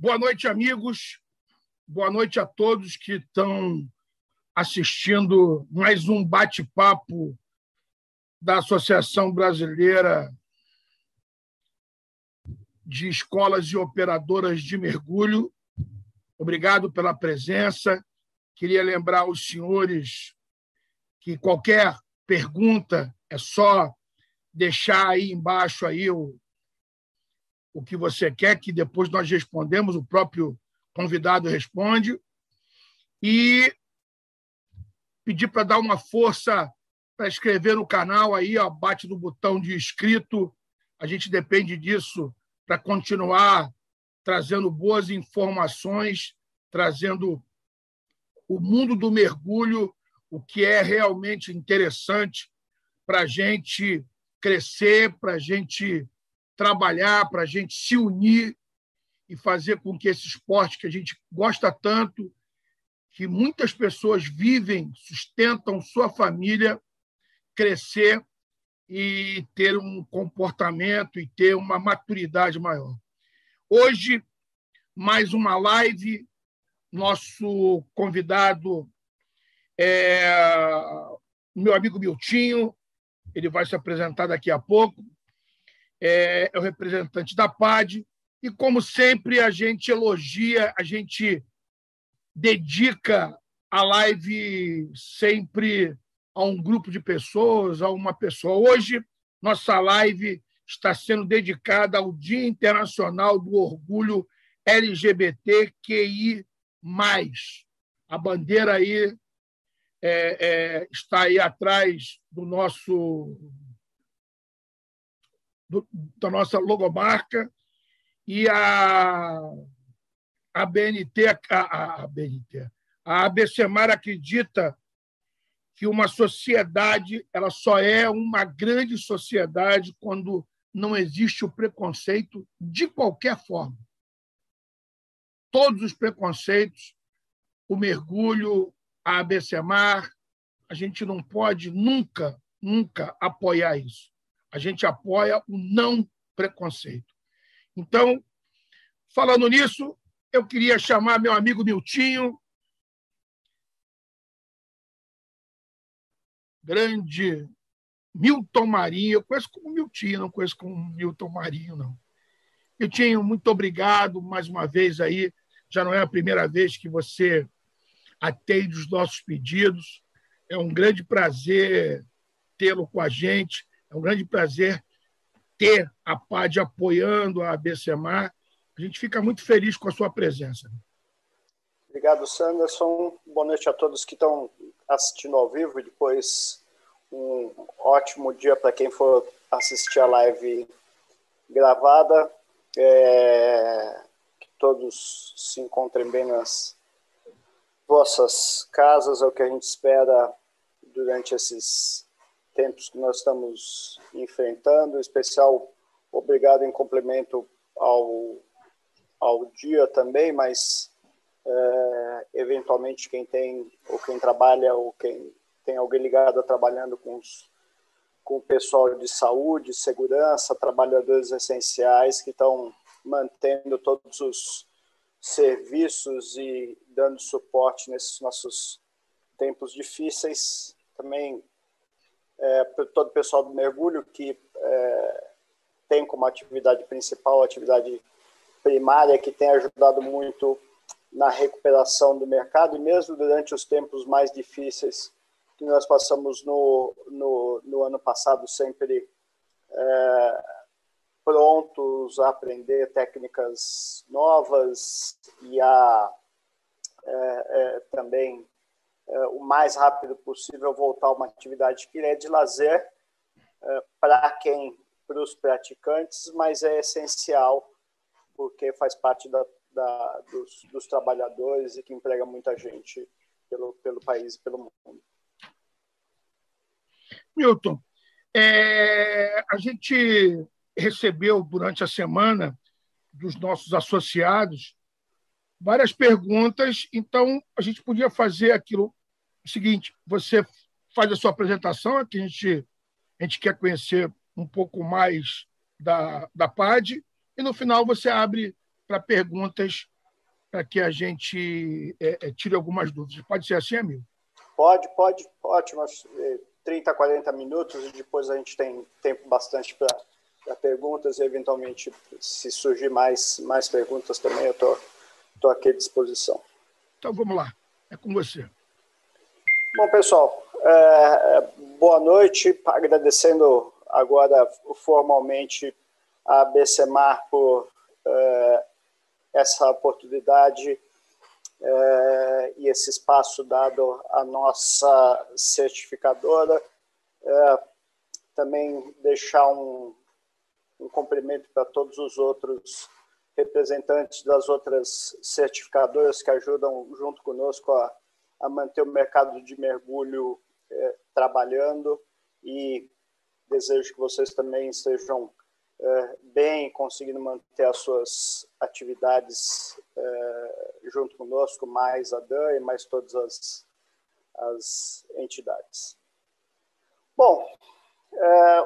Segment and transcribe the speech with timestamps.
[0.00, 1.18] Boa noite, amigos.
[1.84, 3.84] Boa noite a todos que estão
[4.54, 7.36] assistindo mais um bate-papo
[8.40, 10.32] da Associação Brasileira
[12.86, 15.52] de Escolas e Operadoras de Mergulho.
[16.38, 18.00] Obrigado pela presença.
[18.54, 20.32] Queria lembrar aos senhores
[21.18, 23.92] que qualquer pergunta é só
[24.54, 26.38] deixar aí embaixo aí o,
[27.78, 30.58] o que você quer, que depois nós respondemos, o próprio
[30.92, 32.20] convidado responde.
[33.22, 33.72] E
[35.24, 36.68] pedir para dar uma força
[37.16, 40.52] para inscrever no canal aí, ó, bate no botão de inscrito.
[40.98, 42.34] A gente depende disso
[42.66, 43.72] para continuar
[44.24, 46.34] trazendo boas informações,
[46.72, 47.40] trazendo
[48.48, 49.94] o mundo do mergulho,
[50.28, 52.50] o que é realmente interessante
[53.06, 54.04] para a gente
[54.40, 56.08] crescer, para a gente
[56.58, 58.58] trabalhar, para a gente se unir
[59.28, 62.34] e fazer com que esse esporte que a gente gosta tanto,
[63.12, 66.80] que muitas pessoas vivem, sustentam sua família,
[67.54, 68.20] crescer
[68.88, 72.98] e ter um comportamento e ter uma maturidade maior.
[73.70, 74.22] Hoje,
[74.94, 76.26] mais uma live.
[76.90, 78.90] Nosso convidado
[79.78, 80.26] é
[81.54, 82.74] meu amigo Miltinho,
[83.34, 85.04] ele vai se apresentar daqui a pouco
[86.00, 88.06] é, é o representante da PAD,
[88.42, 91.44] e, como sempre, a gente elogia, a gente
[92.34, 93.36] dedica
[93.70, 95.96] a live sempre
[96.34, 98.70] a um grupo de pessoas, a uma pessoa.
[98.70, 99.04] Hoje,
[99.42, 104.26] nossa live está sendo dedicada ao Dia Internacional do Orgulho
[104.64, 106.46] LGBTQI.
[108.08, 109.16] A bandeira aí
[110.00, 110.46] é,
[110.80, 113.36] é, está aí atrás do nosso
[115.68, 117.52] do, da nossa logomarca
[118.26, 119.38] e a,
[120.54, 122.70] a BNT, a, a BNT,
[123.04, 124.76] a ABCMAR acredita
[125.74, 132.88] que uma sociedade ela só é uma grande sociedade quando não existe o preconceito de
[132.88, 133.78] qualquer forma.
[135.50, 136.94] Todos os preconceitos,
[137.68, 140.12] o mergulho, a ABCMAR,
[140.68, 144.12] a gente não pode nunca, nunca apoiar isso
[144.50, 147.12] a gente apoia o não preconceito.
[147.76, 148.22] Então,
[149.14, 149.96] falando nisso,
[150.32, 152.38] eu queria chamar meu amigo Miltinho,
[156.62, 157.48] grande
[158.14, 159.14] Milton Marinho.
[159.14, 161.98] Eu conheço como Miltinho, não conheço como Milton Marinho, não.
[162.78, 165.32] Miltinho, muito obrigado mais uma vez aí.
[165.70, 167.48] Já não é a primeira vez que você
[168.20, 170.02] atende os nossos pedidos.
[170.50, 172.04] É um grande prazer
[172.56, 173.67] tê-lo com a gente.
[173.90, 174.82] É um grande prazer
[175.56, 178.32] ter a PAD apoiando a ABCMAR.
[178.76, 180.70] A gente fica muito feliz com a sua presença.
[181.88, 183.18] Obrigado, Sanderson.
[183.26, 184.50] Boa noite a todos que estão
[184.88, 186.62] assistindo ao vivo e depois
[187.10, 190.68] um ótimo dia para quem for assistir a live
[191.50, 192.30] gravada.
[192.76, 194.02] É...
[194.38, 196.76] Que todos se encontrem bem nas
[197.88, 200.32] vossas casas, é o que a gente espera
[200.94, 202.07] durante esses
[202.58, 205.72] tempos que nós estamos enfrentando, em especial
[206.10, 208.36] obrigado em complemento ao,
[209.20, 210.90] ao dia também, mas
[211.46, 215.32] é, eventualmente quem tem, ou quem trabalha, ou quem
[215.64, 217.48] tem alguém ligado trabalhando com, os,
[218.24, 224.66] com o pessoal de saúde, segurança, trabalhadores essenciais que estão mantendo todos os
[225.20, 228.80] serviços e dando suporte nesses nossos
[229.36, 230.76] tempos difíceis.
[230.96, 231.40] Também
[232.38, 235.30] é, todo o pessoal do mergulho que é,
[235.88, 238.00] tem como atividade principal atividade
[238.62, 240.58] primária, que tem ajudado muito
[241.12, 245.12] na recuperação do mercado e mesmo durante os tempos mais difíceis
[245.56, 249.08] que nós passamos no, no, no ano passado, sempre
[249.70, 250.44] é,
[251.24, 256.12] prontos a aprender técnicas novas e a
[257.04, 258.46] é, é, também
[259.32, 262.86] o mais rápido possível voltar a uma atividade que é de lazer
[263.62, 264.76] uh, para quem,
[265.06, 267.68] para os praticantes, mas é essencial
[268.36, 273.08] porque faz parte da, da, dos, dos trabalhadores e que emprega muita gente
[273.50, 275.02] pelo, pelo país e pelo mundo.
[277.36, 277.80] Milton,
[278.34, 280.46] é, a gente
[280.76, 282.56] recebeu durante a semana
[283.12, 284.76] dos nossos associados
[285.60, 288.94] várias perguntas, então a gente podia fazer aquilo
[289.48, 290.44] o seguinte: você
[290.94, 292.66] faz a sua apresentação, que a gente,
[293.18, 295.46] a gente quer conhecer um pouco mais
[295.80, 297.04] da, da PAD,
[297.36, 298.54] e no final você abre
[298.86, 299.86] para perguntas
[300.50, 303.22] para que a gente é, é, tire algumas dúvidas.
[303.26, 304.02] Pode ser assim, amigo?
[304.56, 305.24] Pode, pode.
[305.42, 305.84] Ótimo.
[306.64, 312.50] 30, 40 minutos e depois a gente tem tempo bastante para perguntas e, eventualmente, se
[312.50, 316.40] surgir mais, mais perguntas também, eu estou aqui à disposição.
[316.98, 317.54] Então, vamos lá.
[317.90, 318.48] É com você.
[319.78, 321.40] Bom, pessoal, é,
[321.78, 322.60] boa noite.
[322.66, 324.44] Agradecendo agora
[324.74, 325.72] formalmente
[326.26, 327.68] a BCMAR por
[328.04, 328.66] é,
[329.34, 330.80] essa oportunidade
[331.62, 336.60] é, e esse espaço dado à nossa certificadora.
[337.22, 337.58] É,
[338.34, 339.94] também deixar um,
[340.80, 342.90] um cumprimento para todos os outros
[343.36, 347.96] representantes das outras certificadoras que ajudam junto conosco a,
[348.40, 350.40] a manter o mercado de mergulho
[350.70, 352.00] é, trabalhando
[352.42, 352.88] e
[353.48, 355.30] desejo que vocês também estejam
[355.80, 362.84] é, bem, conseguindo manter as suas atividades é, junto conosco, mais a Dan e mais
[362.84, 363.66] todas as,
[364.36, 365.96] as entidades.
[367.16, 367.44] Bom,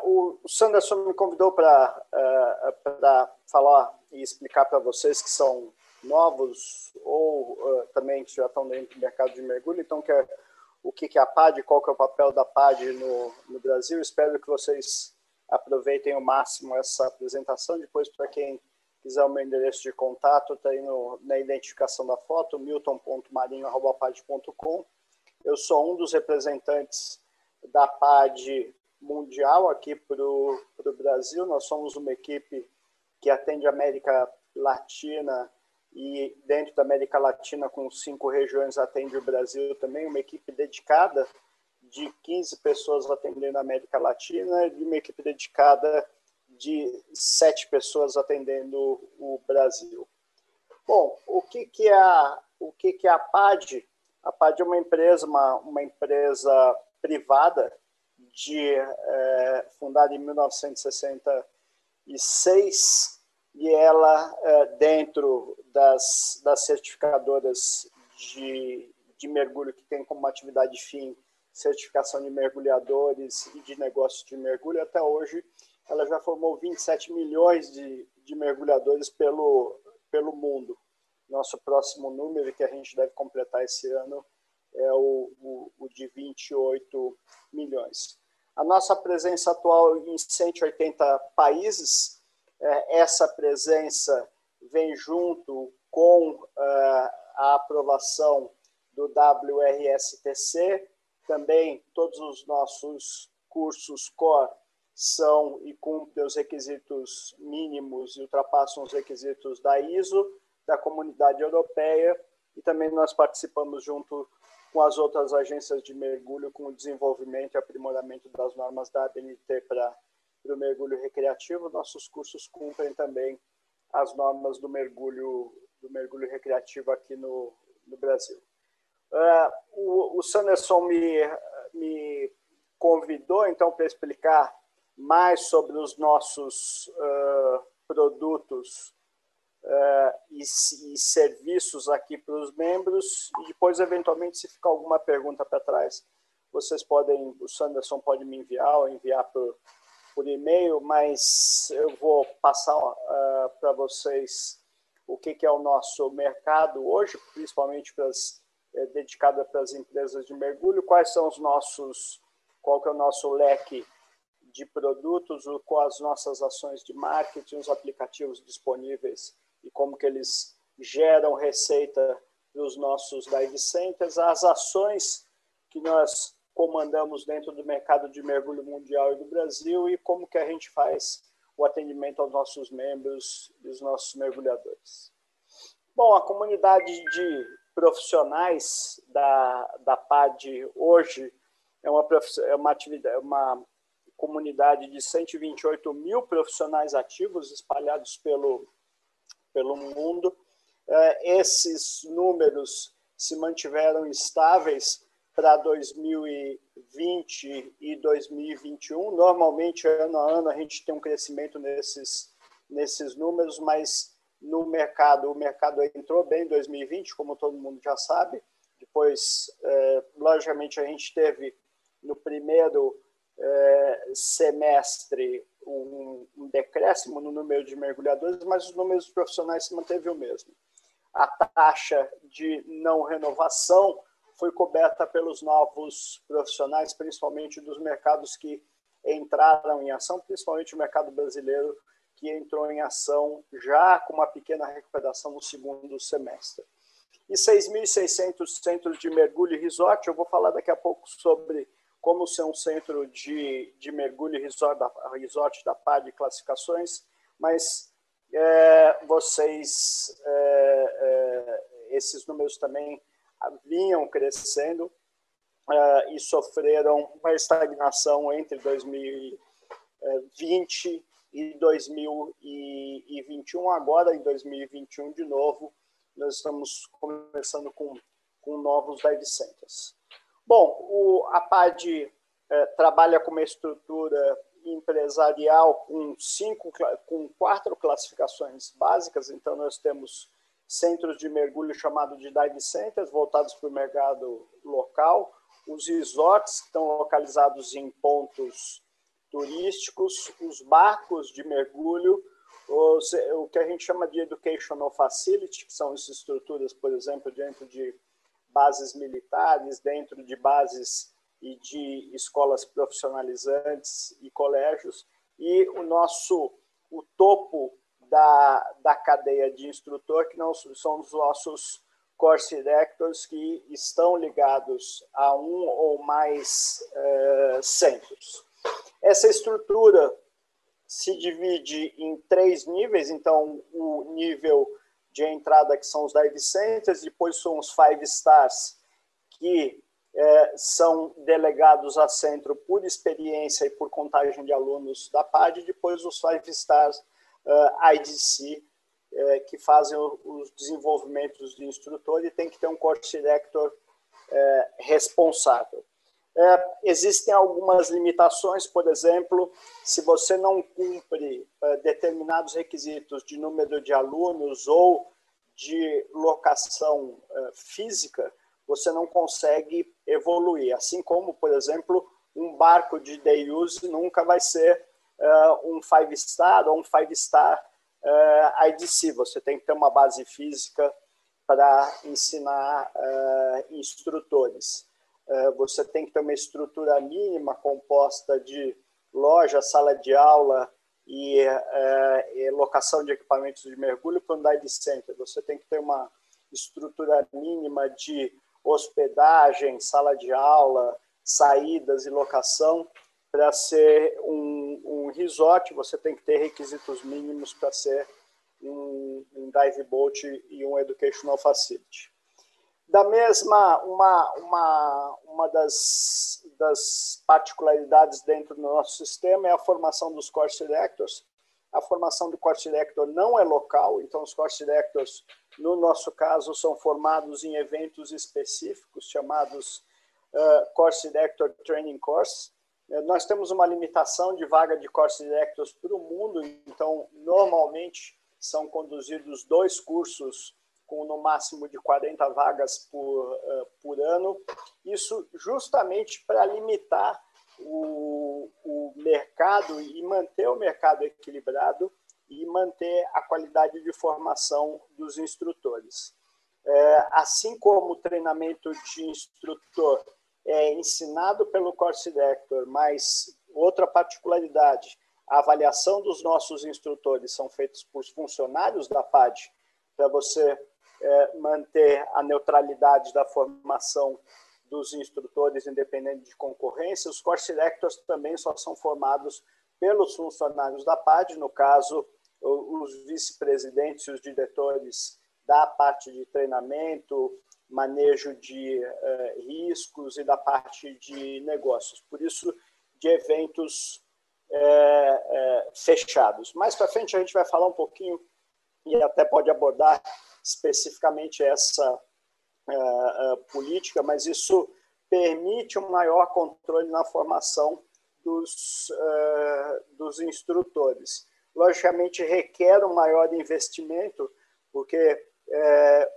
[0.04, 2.06] o Sanderson me convidou para
[3.46, 5.72] falar e explicar para vocês que são
[6.04, 10.28] novos ou uh, também que já estão dentro do mercado de mergulho, então que é,
[10.82, 14.00] o que é a PAD, qual que é o papel da PAD no, no Brasil.
[14.00, 15.14] Espero que vocês
[15.48, 17.78] aproveitem ao máximo essa apresentação.
[17.78, 18.60] Depois, para quem
[19.02, 24.86] quiser o meu endereço de contato, está aí no, na identificação da foto, milton.marinho.pad.com.
[25.44, 27.20] Eu sou um dos representantes
[27.72, 30.58] da PAD mundial aqui para o
[30.96, 31.44] Brasil.
[31.46, 32.66] Nós somos uma equipe
[33.20, 35.50] que atende a América Latina
[35.94, 41.26] e dentro da América Latina, com cinco regiões, atende o Brasil também, uma equipe dedicada
[41.82, 46.08] de 15 pessoas atendendo a América Latina e uma equipe dedicada
[46.48, 48.78] de sete pessoas atendendo
[49.18, 50.08] o Brasil.
[50.86, 53.86] Bom, o que, que é a, o que, que é a PAD?
[54.22, 57.70] A PAD é uma empresa, uma, uma empresa privada
[58.18, 63.11] de é, fundada em 1966
[63.54, 71.16] e ela é, dentro das, das certificadoras de, de mergulho que tem como atividade fim
[71.52, 74.82] certificação de mergulhadores e de negócios de mergulho.
[74.82, 75.44] Até hoje,
[75.88, 79.78] ela já formou 27 milhões de, de mergulhadores pelo,
[80.10, 80.76] pelo mundo.
[81.28, 84.24] Nosso próximo número, que a gente deve completar esse ano,
[84.74, 87.18] é o, o, o de 28
[87.52, 88.18] milhões.
[88.56, 92.21] A nossa presença atual em 180 países,
[92.90, 94.28] essa presença
[94.70, 98.50] vem junto com uh, a aprovação
[98.92, 100.88] do WRSTC,
[101.26, 104.50] também todos os nossos cursos core
[104.94, 110.30] são e cumprem os requisitos mínimos e ultrapassam os requisitos da ISO,
[110.66, 112.18] da Comunidade Europeia,
[112.56, 114.28] e também nós participamos junto
[114.72, 119.62] com as outras agências de mergulho com o desenvolvimento e aprimoramento das normas da ABNT
[119.62, 119.94] para
[120.50, 121.70] o mergulho recreativo.
[121.70, 123.38] Nossos cursos cumprem também
[123.92, 125.52] as normas do mergulho
[125.82, 127.52] do mergulho recreativo aqui no,
[127.86, 128.40] no Brasil.
[129.10, 131.18] Uh, o, o Sanderson me,
[131.74, 132.32] me
[132.78, 134.54] convidou, então, para explicar
[134.96, 138.94] mais sobre os nossos uh, produtos
[139.64, 145.44] uh, e, e, serviços aqui para os membros, e depois, eventualmente, se ficar alguma pergunta
[145.44, 146.06] para trás,
[146.52, 149.58] vocês podem, o Sanderson pode me enviar ou enviar por,
[150.14, 152.76] por e-mail, mas eu vou passar
[153.60, 154.60] para vocês
[155.06, 158.42] o que, que é o nosso mercado hoje, principalmente para as
[158.74, 162.20] é, dedicada para as empresas de mergulho, quais são os nossos,
[162.62, 163.84] qual que é o nosso leque
[164.40, 170.56] de produtos, quais as nossas ações de marketing, os aplicativos disponíveis e como que eles
[170.78, 172.18] geram receita
[172.52, 175.26] para os nossos dive centers, as ações
[175.70, 180.38] que nós comandamos dentro do mercado de mergulho mundial e do Brasil e como que
[180.38, 181.22] a gente faz
[181.56, 185.12] o atendimento aos nossos membros e os nossos mergulhadores.
[185.94, 191.32] Bom, a comunidade de profissionais da, da PAD hoje
[191.82, 192.08] é uma,
[192.46, 193.62] é uma atividade, é uma
[194.16, 198.68] comunidade de 128 mil profissionais ativos espalhados pelo,
[199.52, 200.36] pelo mundo.
[200.88, 209.16] É, esses números se mantiveram estáveis para 2020 e 2021.
[209.16, 212.34] Normalmente, ano a ano, a gente tem um crescimento nesses,
[212.68, 215.30] nesses números, mas no mercado.
[215.30, 218.42] O mercado entrou bem em 2020, como todo mundo já sabe.
[218.78, 221.56] Depois, é, logicamente, a gente teve
[222.02, 223.00] no primeiro
[223.38, 230.10] é, semestre um, um decréscimo no número de mergulhadores, mas os números profissionais se manteve
[230.10, 230.52] o mesmo.
[231.14, 233.98] A taxa de não renovação
[234.36, 238.62] foi coberta pelos novos profissionais, principalmente dos mercados que
[239.04, 241.76] entraram em ação, principalmente o mercado brasileiro,
[242.16, 246.64] que entrou em ação já com uma pequena recuperação no segundo semestre.
[247.28, 251.68] E 6.600 centros de mergulho e resort, eu vou falar daqui a pouco sobre
[252.00, 257.04] como ser um centro de, de mergulho e resort da, resort da PAD de classificações,
[257.38, 257.92] mas
[258.34, 263.00] é, vocês, é, é, esses números também
[263.64, 264.90] vinham crescendo
[265.70, 273.70] é, e sofreram uma estagnação entre 2020 e 2021.
[273.70, 275.72] Agora, em 2021, de novo,
[276.16, 277.94] nós estamos começando com,
[278.40, 279.96] com novos dive centers.
[280.46, 282.12] Bom, o, a PAD
[282.50, 286.70] é, trabalha com uma estrutura empresarial com cinco,
[287.06, 289.30] com quatro classificações básicas.
[289.30, 290.30] Então, nós temos
[290.72, 295.32] centros de mergulho chamado de dive centers, voltados para o mercado local,
[295.68, 298.82] os resorts que estão localizados em pontos
[299.30, 302.22] turísticos, os barcos de mergulho,
[302.68, 307.30] os, o que a gente chama de educational facility, que são as estruturas, por exemplo,
[307.30, 307.94] dentro de
[308.48, 315.06] bases militares, dentro de bases e de escolas profissionalizantes e colégios,
[315.38, 316.52] e o nosso
[316.90, 317.78] o topo
[318.12, 321.82] da, da cadeia de instrutor, que não são os nossos
[322.14, 328.44] course directors que estão ligados a um ou mais uh, centros.
[329.02, 330.14] Essa estrutura
[330.86, 334.68] se divide em três níveis, então o nível
[335.10, 338.78] de entrada que são os dive centers, depois são os five stars
[339.30, 339.82] que
[340.14, 346.04] é, são delegados a centro por experiência e por contagem de alunos da PAD, depois
[346.04, 347.02] os five stars
[347.46, 348.62] uh, IDC
[349.12, 354.64] uh, que fazem os desenvolvimentos de instrutor e tem que ter um course director uh,
[354.78, 355.84] responsável.
[356.34, 359.52] É, existem algumas limitações, por exemplo,
[359.84, 361.46] se você não cumpre
[361.82, 365.12] determinados requisitos de número de alunos ou
[365.54, 367.22] de locação
[367.52, 368.32] física,
[368.66, 370.74] você não consegue evoluir.
[370.74, 374.82] Assim como, por exemplo, um barco de day use nunca vai ser
[375.22, 377.62] uh, um five star ou um five star
[378.04, 379.12] uh, IDC.
[379.12, 380.92] Você tem que ter uma base física
[381.46, 384.86] para ensinar uh, instrutores.
[385.56, 388.76] você tem que ter uma estrutura mínima composta de
[389.12, 390.70] loja, sala de aula
[391.06, 391.38] e,
[392.34, 395.16] e locação de equipamentos de mergulho para um dive center.
[395.16, 396.10] Você tem que ter uma
[396.52, 398.32] estrutura mínima de
[398.64, 402.88] hospedagem, sala de aula, saídas e locação
[403.32, 408.06] para ser um, um resort, você tem que ter requisitos mínimos para ser
[408.60, 412.12] um, um dive boat e um educational facility.
[412.86, 420.12] Da mesma, uma, uma, uma das, das particularidades dentro do nosso sistema é a formação
[420.12, 421.24] dos course directors.
[421.72, 425.24] A formação do course director não é local, então os course directors,
[425.58, 429.82] no nosso caso, são formados em eventos específicos chamados
[430.34, 432.52] uh, Course Director Training Course,
[433.02, 438.68] nós temos uma limitação de vaga de course directors para o mundo, então, normalmente, são
[438.68, 440.54] conduzidos dois cursos
[440.86, 444.38] com no máximo de 40 vagas por, uh, por ano.
[444.84, 447.18] Isso justamente para limitar
[447.60, 451.90] o, o mercado e manter o mercado equilibrado
[452.28, 456.14] e manter a qualidade de formação dos instrutores.
[456.64, 460.04] É, assim como o treinamento de instrutor
[460.44, 467.84] é ensinado pelo course director, mas outra particularidade, a avaliação dos nossos instrutores são feitos
[467.84, 469.52] por funcionários da PAD,
[469.96, 470.58] para você
[471.00, 474.18] é, manter a neutralidade da formação
[474.66, 477.10] dos instrutores, independente de concorrência.
[477.10, 479.44] Os course directors também só são formados
[479.78, 482.06] pelos funcionários da PAD, no caso,
[482.40, 487.32] os vice-presidentes e os diretores da parte de treinamento,
[487.72, 492.04] manejo de uh, riscos e da parte de negócios.
[492.10, 492.54] Por isso,
[493.00, 494.04] de eventos
[494.50, 496.52] é, é, fechados.
[496.52, 498.20] Mais para frente, a gente vai falar um pouquinho
[498.84, 500.00] e até pode abordar
[500.44, 504.68] especificamente essa uh, política, mas isso
[505.08, 507.82] permite um maior controle na formação
[508.22, 508.88] dos,
[509.96, 511.26] dos instrutores.
[511.54, 514.30] Logicamente, requer um maior investimento,
[514.72, 515.20] porque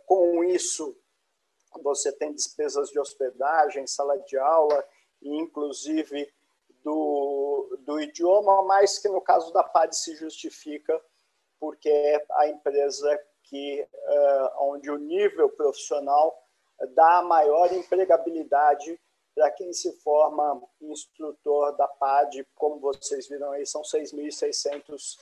[0.05, 0.95] com isso
[1.81, 4.83] você tem despesas de hospedagem, sala de aula,
[5.21, 6.31] e inclusive
[6.83, 11.01] do, do idioma, mas que no caso da PAD se justifica
[11.59, 16.37] porque é a empresa que uh, onde o nível profissional
[16.93, 18.99] dá maior empregabilidade
[19.33, 25.17] para quem se forma instrutor da PAD, como vocês viram aí, são 6.600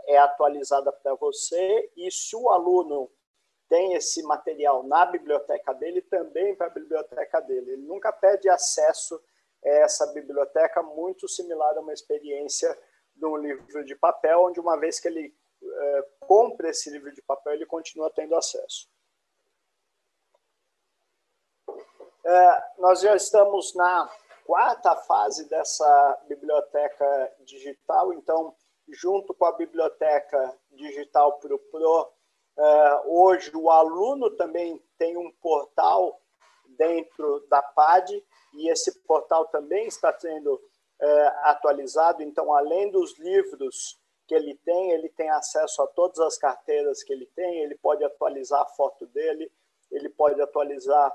[0.06, 3.10] é atualizada para você, e se o aluno
[3.68, 7.72] tem esse material na biblioteca dele, também para a biblioteca dele.
[7.72, 9.20] Ele nunca pede acesso
[9.64, 12.78] a essa biblioteca, muito similar a uma experiência
[13.16, 15.34] de um livro de papel, onde uma vez que ele
[16.20, 18.88] compra esse livro de papel, ele continua tendo acesso.
[21.68, 22.13] É,
[22.78, 24.10] nós já estamos na
[24.44, 28.12] quarta fase dessa biblioteca digital.
[28.12, 28.54] Então,
[28.88, 32.12] junto com a biblioteca digital para o Pro,
[32.56, 36.20] uh, hoje o aluno também tem um portal
[36.76, 38.22] dentro da PAD
[38.54, 42.22] e esse portal também está sendo uh, atualizado.
[42.22, 47.12] Então, além dos livros que ele tem, ele tem acesso a todas as carteiras que
[47.12, 49.50] ele tem, ele pode atualizar a foto dele,
[49.90, 51.14] ele pode atualizar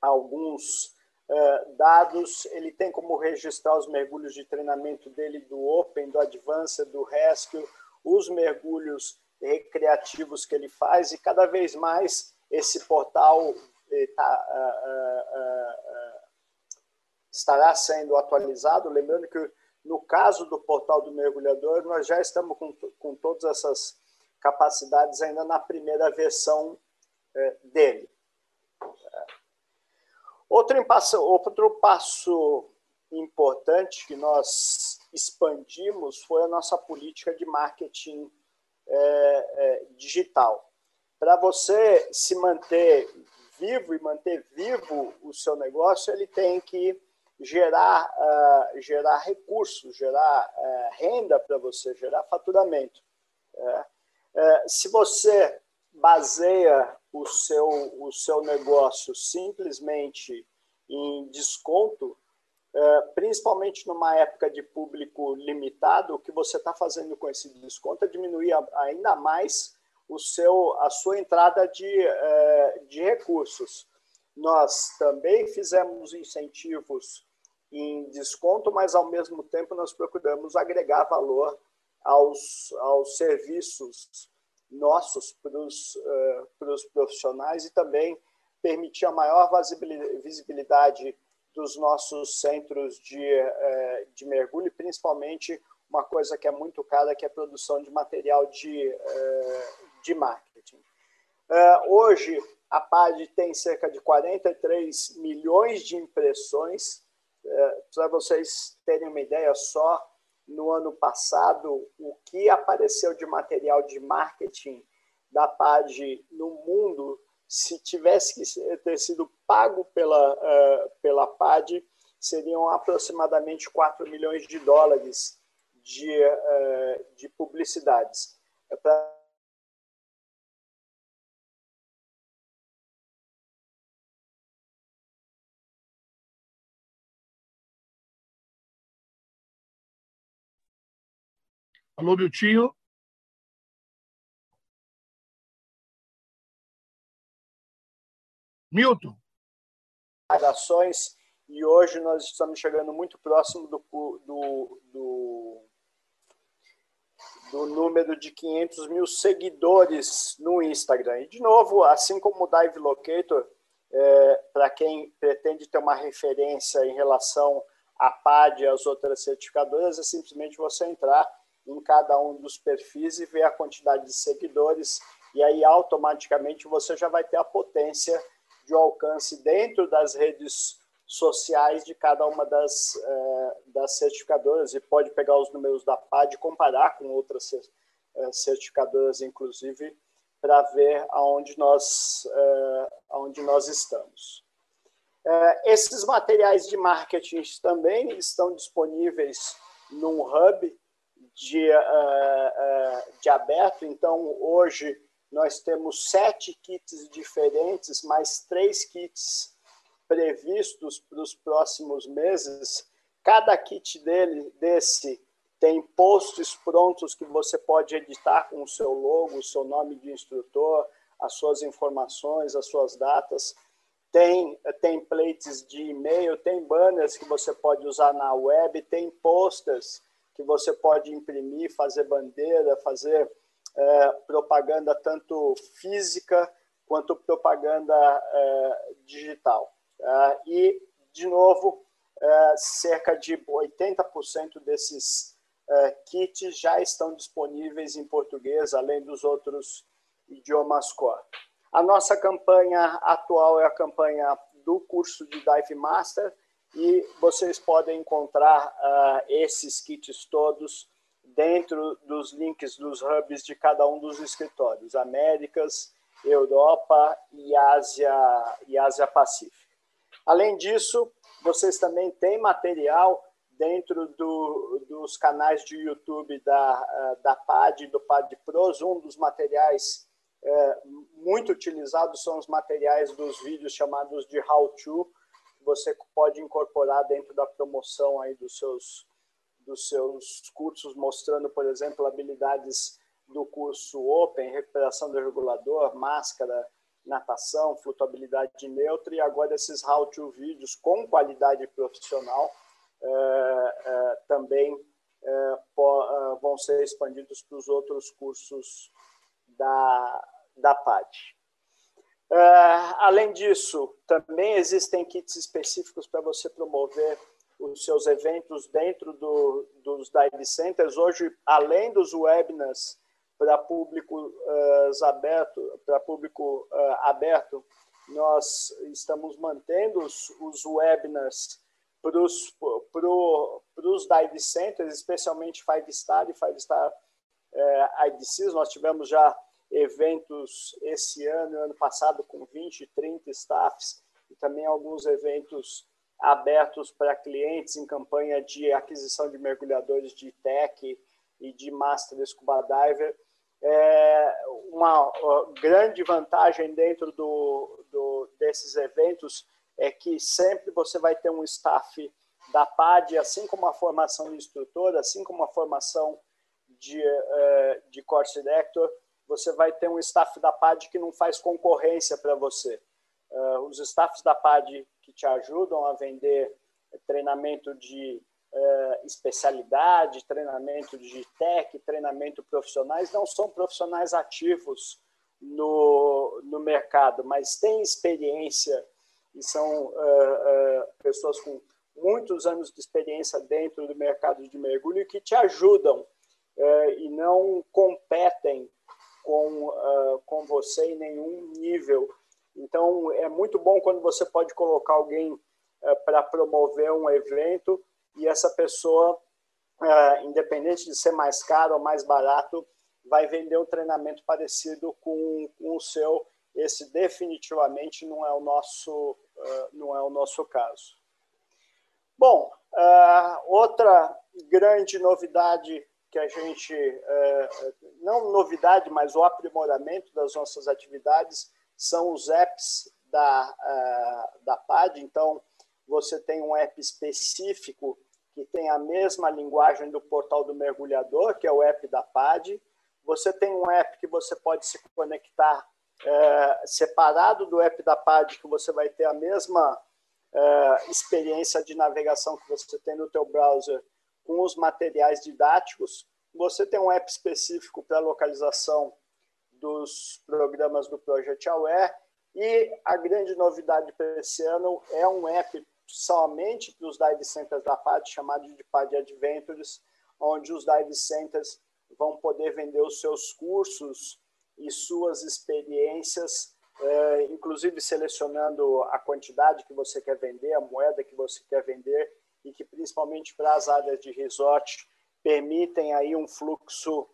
[0.00, 0.94] alguns
[1.28, 6.86] uh, dados, ele tem como registrar os mergulhos de treinamento dele do Open, do Advanced,
[6.90, 7.64] do Rescue,
[8.04, 13.54] os mergulhos recreativos que ele faz, e cada vez mais esse portal
[14.16, 16.20] tá, uh, uh,
[17.30, 18.88] estará sendo atualizado.
[18.88, 19.52] Lembrando que
[19.84, 23.98] no caso do portal do mergulhador, nós já estamos com, com todas essas
[24.40, 26.78] capacidades ainda na primeira versão
[27.64, 28.10] dele.
[30.50, 32.68] Outro passo, outro passo
[33.12, 38.28] importante que nós expandimos foi a nossa política de marketing
[38.88, 40.68] é, é, digital.
[41.20, 43.08] Para você se manter
[43.60, 47.00] vivo e manter vivo o seu negócio, ele tem que
[47.38, 53.00] gerar, uh, gerar recursos, gerar uh, renda para você, gerar faturamento.
[53.54, 53.84] Uh,
[54.66, 55.60] se você
[55.92, 57.68] baseia o seu,
[58.02, 60.46] o seu negócio simplesmente
[60.88, 62.16] em desconto,
[63.14, 68.08] principalmente numa época de público limitado, o que você está fazendo com esse desconto é
[68.08, 69.76] diminuir ainda mais
[70.08, 72.06] o seu, a sua entrada de,
[72.88, 73.88] de recursos.
[74.36, 77.26] Nós também fizemos incentivos
[77.72, 81.58] em desconto, mas ao mesmo tempo nós procuramos agregar valor
[82.04, 84.29] aos, aos serviços
[84.70, 88.16] nossos para os, uh, os profissionais e também
[88.62, 89.50] permitir a maior
[90.22, 91.16] visibilidade
[91.54, 97.24] dos nossos centros de, uh, de mergulho, principalmente uma coisa que é muito cara, que
[97.24, 100.78] é a produção de material de, uh, de marketing.
[101.88, 102.38] hoje,
[102.70, 107.02] a PAD tem cerca de 43 milhões de impressões
[107.92, 110.09] para vocês terem uma ideia só,
[110.50, 114.84] no ano passado, o que apareceu de material de marketing
[115.30, 121.84] da PAD no mundo, se tivesse que ter sido pago pela, uh, pela PAD,
[122.18, 125.40] seriam aproximadamente 4 milhões de dólares
[125.74, 128.38] de, uh, de publicidades.
[128.70, 129.19] É para
[142.00, 142.74] Alô, Miltinho?
[148.72, 149.14] Milton.
[150.30, 151.14] Ações,
[151.46, 153.84] e hoje nós estamos chegando muito próximo do,
[154.24, 155.62] do, do,
[157.52, 161.20] do número de 500 mil seguidores no Instagram.
[161.20, 163.46] E, de novo, assim como o Dive Locator,
[163.92, 167.62] é, para quem pretende ter uma referência em relação
[167.98, 171.28] à PAD e às outras certificadoras, é simplesmente você entrar
[171.66, 174.98] em cada um dos perfis e ver a quantidade de seguidores,
[175.34, 178.20] e aí automaticamente você já vai ter a potência
[178.66, 180.78] de alcance dentro das redes
[181.10, 186.34] sociais de cada uma das, uh, das certificadoras e pode pegar os números da PAD
[186.34, 189.96] e comparar com outras uh, certificadoras, inclusive,
[190.40, 194.44] para ver aonde nós, uh, aonde nós estamos.
[195.66, 199.56] esses materiais de marketing também estão disponíveis
[199.90, 200.80] num hub
[201.40, 203.86] de, uh, de aberto.
[203.86, 205.00] Então, hoje,
[205.32, 209.56] nós temos sete kits diferentes, mais três kits
[210.06, 212.86] previstos para os próximos meses.
[213.22, 215.20] Cada kit dele, desse
[215.58, 220.10] tem posts prontos que você pode editar com o seu logo, o seu nome de
[220.10, 220.86] instrutor,
[221.20, 223.54] as suas informações, as suas datas.
[224.10, 230.02] Tem templates de e-mail, tem banners que você pode usar na web, tem posters
[230.40, 233.30] que você pode imprimir, fazer bandeira, fazer
[233.76, 236.50] é, propaganda tanto física
[236.86, 239.72] quanto propaganda é, digital.
[240.00, 241.84] É, e, de novo,
[242.20, 245.36] é, cerca de 80% desses
[245.68, 249.84] é, kits já estão disponíveis em português, além dos outros
[250.28, 251.22] idiomas core.
[251.72, 256.34] A nossa campanha atual é a campanha do curso de Dive Master,
[256.74, 260.88] e vocês podem encontrar uh, esses kits todos
[261.24, 265.92] dentro dos links dos hubs de cada um dos escritórios, Américas,
[266.24, 268.14] Europa e Ásia,
[268.66, 269.56] e Ásia Pacífica.
[270.26, 271.10] Além disso,
[271.42, 278.36] vocês também têm material dentro do, dos canais de YouTube da, da PAD, do PAD
[278.44, 278.80] Pros.
[278.80, 280.08] Um dos materiais
[280.42, 280.78] é,
[281.16, 285.10] muito utilizados são os materiais dos vídeos chamados de How To,
[285.70, 289.06] você pode incorporar dentro da promoção aí dos seus,
[289.60, 296.66] dos seus cursos, mostrando, por exemplo, habilidades do curso Open, recuperação do regulador, máscara,
[297.06, 302.50] natação, flutuabilidade neutra, e agora esses how-to vídeos com qualidade profissional
[303.02, 304.76] é, é, também
[305.22, 305.58] é,
[306.42, 308.90] vão ser expandidos para os outros cursos
[309.46, 311.39] da, da PAD.
[312.98, 317.18] Além disso, também existem kits específicos para você promover
[317.60, 320.96] os seus eventos dentro do, dos dive centers.
[320.96, 322.98] Hoje, além dos webinars
[323.38, 327.64] para público uh, aberto, para público uh, aberto,
[328.08, 331.60] nós estamos mantendo os, os webinars
[332.02, 338.54] para os dive centers, especialmente Five Star e Five Star uh, IDCs.
[338.54, 339.36] Nós tivemos já
[339.70, 345.86] eventos esse ano, ano passado, com 20, 30 staffs, e também alguns eventos
[346.18, 350.98] abertos para clientes em campanha de aquisição de mergulhadores de tech
[351.40, 353.16] e de Master Scuba Diver
[353.62, 354.36] é,
[354.72, 355.12] uma
[355.60, 359.46] grande vantagem dentro do, do, desses eventos
[359.78, 362.12] é que sempre você vai ter um staff
[362.52, 366.18] da PAD, assim como a formação de instrutor, assim como a formação
[366.68, 368.90] de, é, de course director,
[369.30, 372.82] você vai ter um staff da PAD que não faz concorrência para você.
[373.30, 376.52] É, os staffs da PAD que te ajudam a vender
[377.06, 378.20] treinamento de
[378.52, 385.00] uh, especialidade, treinamento de tech, treinamento profissionais, não são profissionais ativos
[385.40, 388.84] no, no mercado, mas têm experiência
[389.32, 391.60] e são uh, uh, pessoas com
[391.96, 396.04] muitos anos de experiência dentro do mercado de mergulho que te ajudam
[396.98, 398.70] e não competem
[399.30, 402.08] com, com você em nenhum nível.
[402.56, 405.38] Então, é muito bom quando você pode colocar alguém
[406.04, 407.82] para promover um evento
[408.16, 409.18] e essa pessoa,
[409.82, 412.66] é, independente de ser mais caro ou mais barato,
[413.04, 416.26] vai vender um treinamento parecido com, com o seu.
[416.54, 419.16] Esse definitivamente não é o nosso,
[419.72, 420.98] não é o nosso caso.
[422.18, 422.50] Bom,
[423.46, 424.14] outra
[424.50, 426.74] grande novidade que a gente,
[428.00, 435.00] não novidade, mas o aprimoramento das nossas atividades são os apps da, da PAD.
[435.00, 435.40] Então,
[435.86, 437.98] você tem um app específico
[438.34, 442.60] que tem a mesma linguagem do portal do mergulhador, que é o app da PAD.
[443.04, 445.66] Você tem um app que você pode se conectar
[446.04, 449.80] é, separado do app da PAD, que você vai ter a mesma
[450.32, 453.82] é, experiência de navegação que você tem no teu browser
[454.30, 456.06] com os materiais didáticos.
[456.32, 458.94] Você tem um app específico para localização
[459.54, 461.92] dos programas do Project Aware
[462.36, 467.64] e a grande novidade para esse ano é um app somente para os dive centers
[467.64, 469.82] da PAD, chamado de PAD Adventures,
[470.20, 471.60] onde os dive centers
[471.98, 474.22] vão poder vender os seus cursos
[474.56, 481.16] e suas experiências, eh, inclusive selecionando a quantidade que você quer vender, a moeda que
[481.16, 484.88] você quer vender, e que principalmente para as áreas de resort
[485.22, 487.08] permitem aí um fluxo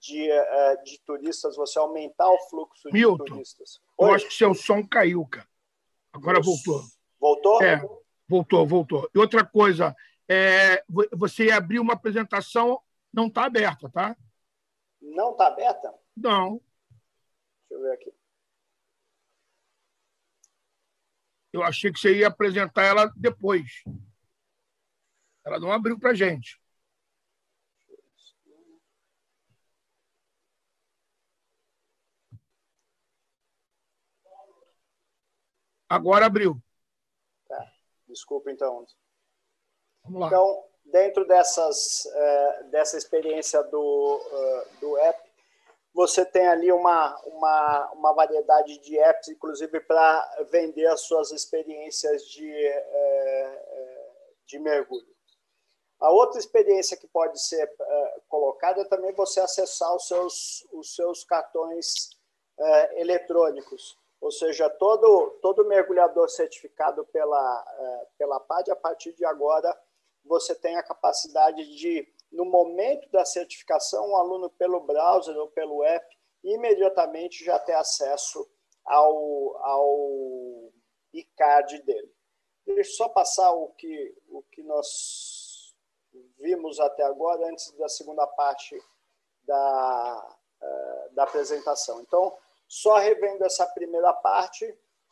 [0.00, 3.80] de, eh, de turistas, você aumentar o fluxo Milton, de turistas.
[3.96, 4.08] Oi?
[4.08, 5.48] Eu acho que seu som caiu, cara.
[6.12, 6.82] Agora voltou.
[7.18, 7.62] Voltou?
[7.62, 7.80] É.
[8.28, 9.10] Voltou, voltou.
[9.14, 9.96] E outra coisa,
[10.28, 10.84] é,
[11.16, 12.80] você ia abrir uma apresentação,
[13.12, 14.16] não está aberta, tá?
[15.00, 15.94] Não está aberta?
[16.16, 16.60] Não.
[17.68, 18.12] Deixa eu ver aqui.
[21.52, 23.82] Eu achei que você ia apresentar ela depois.
[25.48, 26.60] Ela não abriu para gente.
[35.88, 36.62] Agora abriu.
[38.06, 38.86] Desculpa, então.
[40.04, 40.26] Vamos lá.
[40.26, 45.30] Então, dentro dessas, uh, dessa experiência do, uh, do app,
[45.94, 52.22] você tem ali uma, uma, uma variedade de apps, inclusive para vender as suas experiências
[52.28, 54.06] de, uh,
[54.44, 55.17] de mergulho.
[56.00, 57.68] A outra experiência que pode ser
[58.28, 62.10] colocada é também você acessar os seus, os seus cartões
[62.96, 63.98] eletrônicos.
[64.20, 69.76] Ou seja, todo, todo mergulhador certificado pela, é, pela PAD, a partir de agora,
[70.24, 75.84] você tem a capacidade de, no momento da certificação, o aluno, pelo browser ou pelo
[75.84, 76.06] app,
[76.42, 78.48] imediatamente já ter acesso
[78.84, 80.72] ao, ao
[81.12, 82.12] e-card dele.
[82.66, 85.37] deixa eu só passar o que, o que nós
[86.38, 88.80] vimos até agora, antes da segunda parte
[89.44, 92.00] da, uh, da apresentação.
[92.00, 92.36] Então,
[92.66, 94.66] só revendo essa primeira parte,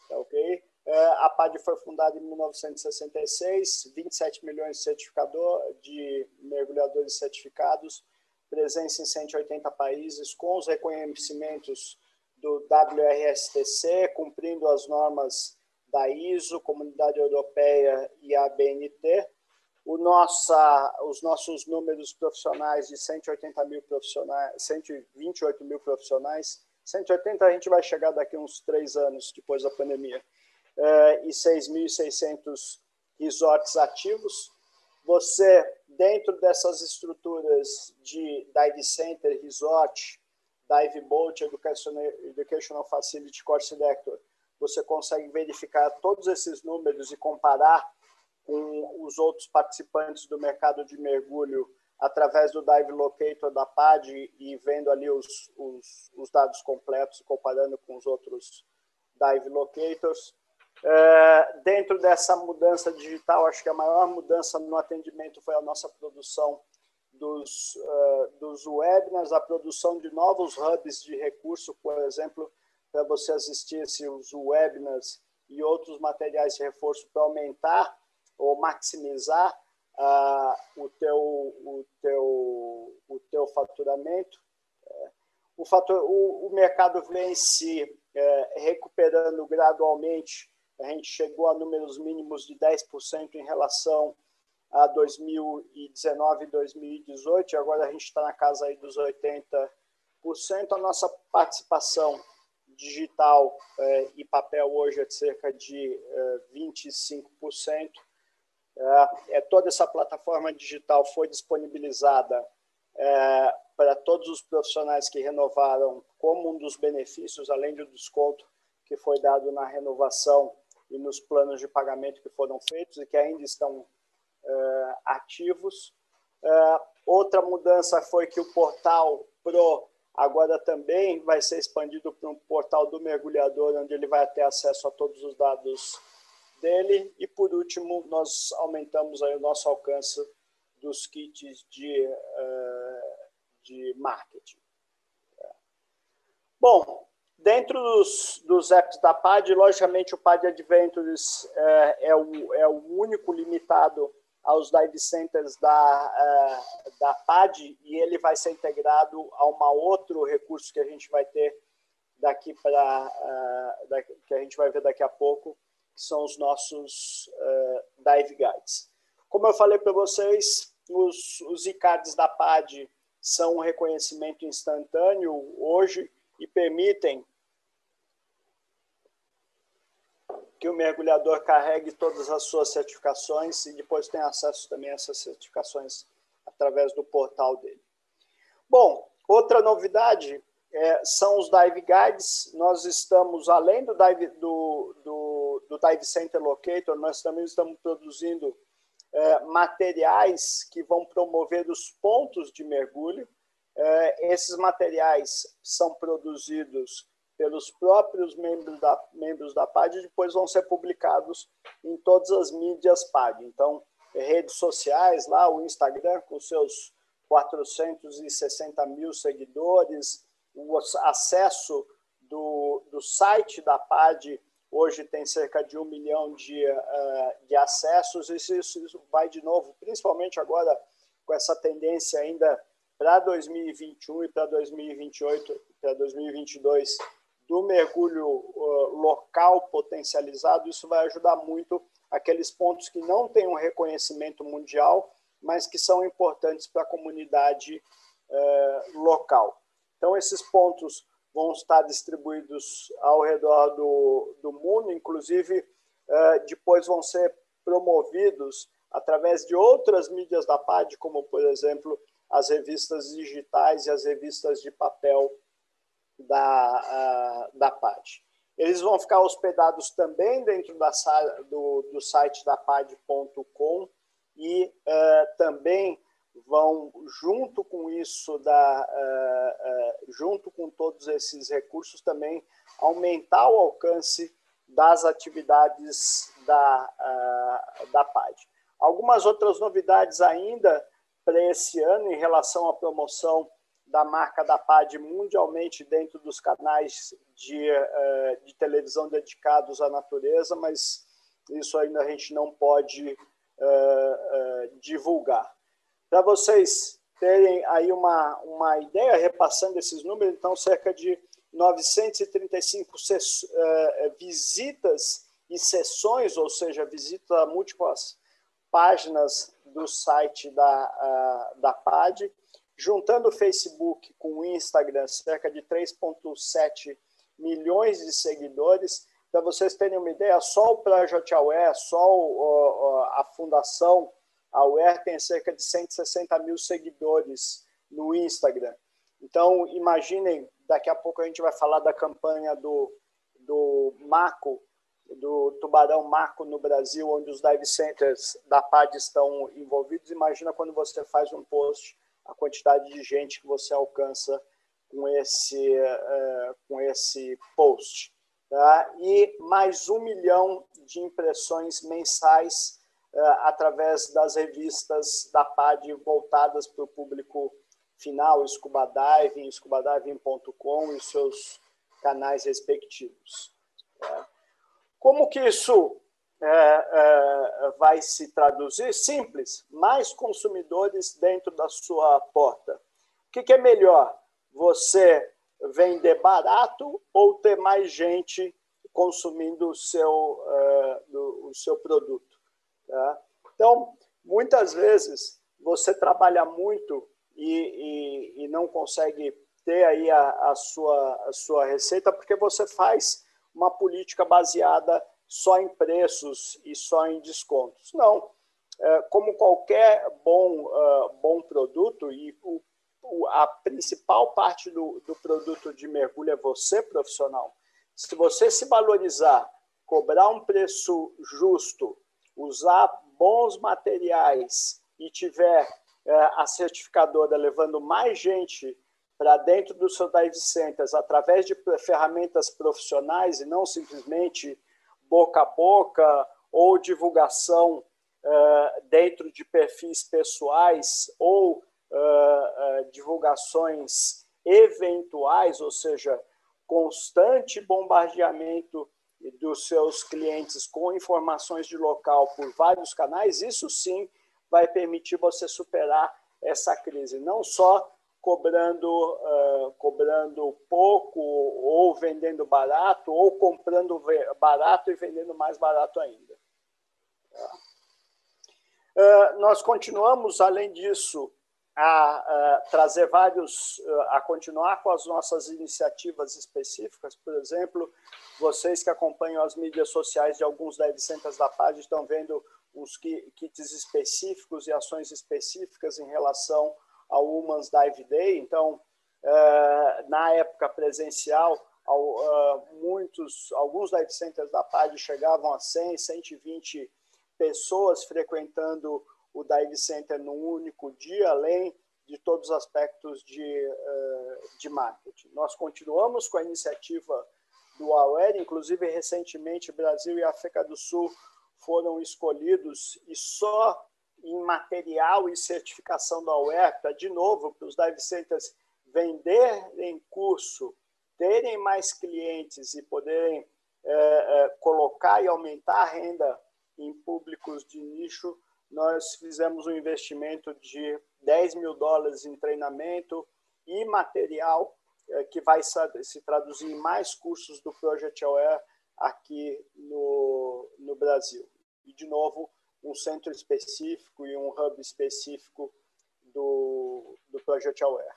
[0.09, 0.63] tá ok?
[0.87, 8.05] Uh, a PAD foi fundada em 1966, 27 milhões de, certificador, de mergulhadores certificados,
[8.49, 11.99] presença em 180 países, com os reconhecimentos
[12.37, 15.59] do WRSTC, cumprindo as normas
[15.89, 19.27] da ISO, Comunidade Europeia e a BNT.
[19.87, 27.53] O nossa, os nossos números profissionais de 180 mil profissionais, 128 mil profissionais, 180 a
[27.53, 30.21] gente vai chegar daqui uns três anos depois da pandemia,
[30.77, 32.81] eh, e 6.600
[33.21, 34.51] resorts ativos.
[35.05, 40.21] Você, dentro dessas estruturas de dive center, resort,
[40.69, 41.45] dive boat,
[42.25, 44.19] educational, facility, course director,
[44.59, 47.89] você consegue verificar todos esses números e comparar
[48.47, 51.69] com os outros participantes do mercado de mergulho
[51.99, 57.77] através do Dive Locator da PAD e vendo ali os, os, os dados completos, comparando
[57.79, 58.65] com os outros
[59.21, 60.35] Dive Locators.
[60.85, 65.89] É, dentro dessa mudança digital, acho que a maior mudança no atendimento foi a nossa
[65.89, 66.61] produção
[67.15, 72.53] dos, uh, dos webinars, a produção de novos hubs de recurso, por exemplo,
[72.93, 77.97] para você assistir os webinars e outros materiais de reforço para aumentar
[78.39, 79.53] ou maximizar
[79.99, 84.39] uh, o, teu, o, teu, o teu faturamento.
[85.57, 90.51] o, fator, o, o mercado vem se uh, recuperando gradualmente.
[90.81, 94.15] A gente chegou a números mínimos de 10% em relação
[94.71, 99.69] a 2019 e 2018, e agora a gente está na casa aí dos 80%.
[100.73, 102.21] A nossa participação
[102.69, 107.91] digital eh, e papel hoje é de cerca de eh, 25%.
[108.79, 112.47] É, é, toda essa plataforma digital foi disponibilizada
[112.97, 118.45] é, para todos os profissionais que renovaram como um dos benefícios, além do desconto
[118.85, 120.55] que foi dado na renovação
[120.91, 123.87] e nos planos de pagamento que foram feitos e que ainda estão
[124.45, 125.95] é, ativos.
[126.43, 132.35] É, outra mudança foi que o portal Pro agora também vai ser expandido para um
[132.35, 136.01] portal do mergulhador, onde ele vai ter acesso a todos os dados
[136.61, 137.15] dele.
[137.19, 140.21] E, por último, nós aumentamos aí o nosso alcance
[140.81, 143.31] dos kits de, uh,
[143.63, 144.59] de marketing.
[146.59, 147.07] Bom,
[147.39, 152.99] dentro dos, dos apps da PAD, logicamente o PAD Adventures é, é, o, é o
[152.99, 159.47] único limitado aos dive centers da, uh, da PAD e ele vai ser integrado a
[159.47, 161.57] um outro recurso que a gente vai ter
[162.19, 163.13] daqui para
[164.27, 165.57] que a gente vai ver daqui a pouco,
[165.97, 168.91] que são os nossos uh, dive guides.
[169.31, 172.89] Como eu falei para vocês, os, os ICADs da PAD
[173.21, 177.25] são um reconhecimento instantâneo hoje e permitem
[180.61, 185.19] que o mergulhador carregue todas as suas certificações e depois tenha acesso também a essas
[185.19, 186.07] certificações
[186.47, 187.81] através do portal dele.
[188.69, 190.43] Bom, outra novidade
[190.73, 192.53] é, são os dive guides.
[192.55, 195.26] Nós estamos, além do dive, do, do,
[195.69, 198.57] do dive Center Locator, nós também estamos produzindo
[199.13, 203.29] é, materiais que vão promover os pontos de mergulho.
[203.77, 210.47] É, esses materiais são produzidos pelos próprios membros da, membros da PAD e depois vão
[210.47, 211.49] ser publicados
[211.85, 213.45] em todas as mídias PAD.
[213.45, 213.83] Então,
[214.15, 216.95] redes sociais, lá o Instagram com seus
[217.29, 221.87] 460 mil seguidores, o acesso
[222.23, 224.41] do, do site da PAD
[224.71, 229.75] hoje tem cerca de um milhão de, uh, de acessos, isso, isso vai de novo,
[229.81, 230.79] principalmente agora
[231.25, 232.63] com essa tendência ainda
[232.99, 236.97] para 2021 e para 2028, para 2022,
[237.49, 243.55] do mergulho uh, local potencializado, isso vai ajudar muito aqueles pontos que não têm um
[243.55, 247.83] reconhecimento mundial, mas que são importantes para a comunidade
[248.31, 249.61] uh, local.
[249.97, 251.07] Então, esses pontos
[251.37, 259.45] vão estar distribuídos ao redor do, do mundo, inclusive uh, depois vão ser promovidos através
[259.45, 264.71] de outras mídias da PAD, como, por exemplo, as revistas digitais e as revistas de
[264.71, 265.31] papel
[266.19, 268.25] da, da PAD.
[268.57, 270.91] Eles vão ficar hospedados também dentro da,
[271.51, 273.91] do, do site da PAD.com
[274.35, 276.01] e uh, também
[276.47, 282.45] vão, junto com isso, da, uh, junto com todos esses recursos, também
[282.79, 284.35] aumentar o alcance
[284.69, 288.35] das atividades da, da PAD.
[288.81, 290.85] Algumas outras novidades ainda
[291.25, 293.49] para esse ano em relação à promoção
[293.87, 297.71] da marca da PAD mundialmente dentro dos canais de,
[298.45, 301.07] de televisão dedicados à natureza, mas
[301.51, 303.17] isso ainda a gente não pode
[304.81, 305.56] divulgar.
[306.17, 312.97] Para vocês terem aí uma, uma ideia, repassando esses números, então, cerca de 935
[314.19, 318.19] visitas e sessões, ou seja, visita a múltiplas
[318.71, 322.33] páginas do site da, da PAD,
[322.79, 326.97] juntando o Facebook com o Instagram, cerca de 3,7
[327.39, 329.07] milhões de seguidores.
[329.31, 332.01] Para vocês terem uma ideia, só o Project Aware, só
[333.19, 334.11] a fundação
[334.57, 338.75] Aware tem cerca de 160 mil seguidores no Instagram.
[339.21, 342.93] Então, imaginem, daqui a pouco a gente vai falar da campanha do,
[343.41, 344.63] do Marco,
[345.17, 350.11] do Tubarão Marco no Brasil, onde os dive centers da PAD estão envolvidos.
[350.11, 354.43] Imagina quando você faz um post a quantidade de gente que você alcança
[354.89, 358.13] com esse, uh, com esse post.
[358.49, 358.95] Tá?
[358.99, 362.81] E mais um milhão de impressões mensais
[363.41, 367.53] através das revistas da PAD voltadas para o público
[367.99, 371.61] final, Scuba Diving, scubadiving.com e seus
[372.03, 373.55] canais respectivos.
[373.99, 374.29] Tá?
[374.99, 376.01] Como que isso
[376.43, 378.93] é, é, vai se traduzir?
[378.93, 382.81] Simples, mais consumidores dentro da sua porta.
[383.29, 384.15] O que, é melhor?
[384.53, 385.35] Você
[385.75, 388.55] vender barato ou ter mais gente
[388.93, 390.11] consumindo o seu,
[391.11, 392.36] o seu produto?
[392.87, 393.23] Tá?
[393.55, 397.53] Então, muitas vezes, você trabalha muito e,
[398.39, 399.33] e, e não consegue
[399.65, 403.25] ter aí a, a, sua, a sua receita porque você faz
[403.55, 407.93] uma política baseada só em preços e só em descontos.
[407.95, 408.31] Não.
[408.79, 412.39] É, como qualquer bom, uh, bom produto, e
[413.03, 417.57] o, a principal parte do, do produto de mergulho é você, profissional.
[417.95, 419.51] Se você se valorizar,
[419.87, 421.97] cobrar um preço justo,
[422.37, 425.67] usar bons materiais e tiver
[426.07, 428.77] uh, a certificadora levando mais gente
[429.19, 434.59] para dentro do seu dive centers através de ferramentas profissionais e não simplesmente
[435.09, 445.71] boca a boca ou divulgação uh, dentro de perfis pessoais ou uh, divulgações eventuais, ou
[445.71, 446.21] seja,
[446.67, 448.89] constante bombardeamento
[449.33, 454.09] dos seus clientes com informações de local por vários canais, isso sim
[454.51, 463.13] vai permitir você superar essa crise, não só cobrando, uh, cobrando pouco ou vendendo barato,
[463.13, 464.03] ou comprando
[464.41, 466.35] barato e vendendo mais barato ainda.
[468.97, 471.33] Uh, nós continuamos, além disso,
[471.77, 477.15] a, trazer vários, a continuar com as nossas iniciativas específicas.
[477.17, 477.93] Por exemplo,
[478.41, 482.43] vocês que acompanham as mídias sociais de alguns live centers da página estão vendo
[482.75, 486.75] uns kits específicos e ações específicas em relação
[487.09, 488.39] ao Women's Dive Day.
[488.39, 488.81] Então,
[489.23, 496.91] eh, na época presencial, eh, muitos, alguns dive centers da PAD chegavam a 100, 120
[497.39, 499.05] pessoas frequentando
[499.37, 501.75] o dive center num único dia, além
[502.07, 505.29] de todos os aspectos de, eh, de marketing.
[505.35, 507.27] Nós continuamos com a iniciativa
[507.79, 511.13] do AWARE, inclusive recentemente Brasil e África do Sul
[511.59, 513.87] foram escolhidos e só
[514.23, 518.57] em material e certificação da UERTA, de novo, para os dive centers
[518.87, 520.75] venderem curso,
[521.19, 523.47] terem mais clientes e poderem
[523.85, 526.41] é, é, colocar e aumentar a renda
[526.79, 528.39] em públicos de nicho,
[528.71, 533.27] nós fizemos um investimento de 10 mil dólares em treinamento
[533.67, 534.77] e material
[535.09, 538.61] é, que vai se traduzir em mais cursos do Project Aware
[538.99, 541.49] aqui no, no Brasil.
[541.85, 542.51] E, de novo,
[542.83, 545.73] um centro específico e um hub específico
[546.23, 548.15] do, do Project Aware.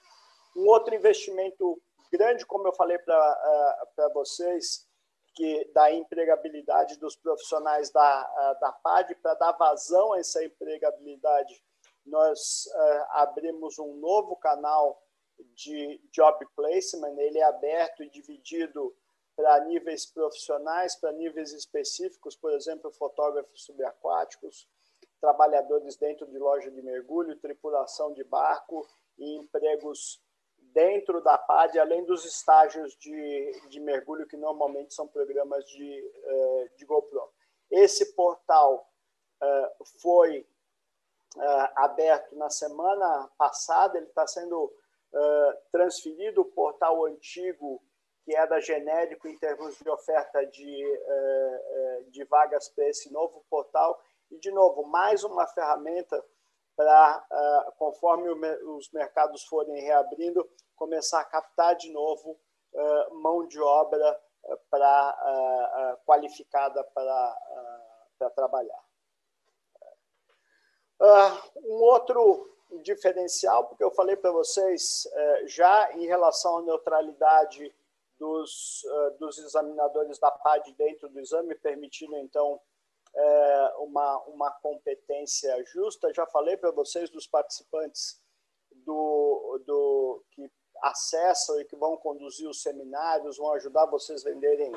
[0.56, 1.82] Um outro investimento
[2.12, 4.89] grande, como eu falei para uh, vocês,
[5.34, 11.64] que da empregabilidade dos profissionais da, da PAD, para dar vazão a essa empregabilidade,
[12.06, 15.02] nós uh, abrimos um novo canal
[15.56, 18.94] de job placement, ele é aberto e dividido
[19.36, 24.68] para níveis profissionais, para níveis específicos, por exemplo, fotógrafos subaquáticos,
[25.22, 28.86] trabalhadores dentro de loja de mergulho, tripulação de barco
[29.18, 30.22] e empregos
[30.74, 36.70] dentro da PAD, além dos estágios de, de mergulho, que normalmente são programas de, eh,
[36.76, 37.22] de GoPro.
[37.72, 38.86] Esse portal
[40.02, 40.46] foi
[41.76, 44.74] aberto na semana passada, ele está sendo
[45.72, 47.82] transferido o portal antigo
[48.26, 50.84] que era genérico em termos de oferta de,
[52.10, 54.02] de vagas para esse novo portal.
[54.30, 56.24] E, de novo, mais uma ferramenta
[56.80, 62.40] para, conforme os mercados forem reabrindo, começar a captar de novo
[63.12, 64.18] mão de obra
[64.70, 68.82] para, qualificada para, trabalhar.
[71.58, 72.50] Um outro
[72.82, 75.06] diferencial, porque eu falei para vocês
[75.48, 77.76] já em relação à neutralidade
[78.18, 78.86] dos,
[79.20, 82.58] dos examinadores da PAD dentro do exame, permitindo então
[83.80, 86.14] uma, uma competência justa.
[86.14, 88.22] Já falei para vocês dos participantes
[88.86, 90.52] do, do que
[90.82, 94.72] acessam e que vão conduzir os seminários, vão ajudar vocês a venderem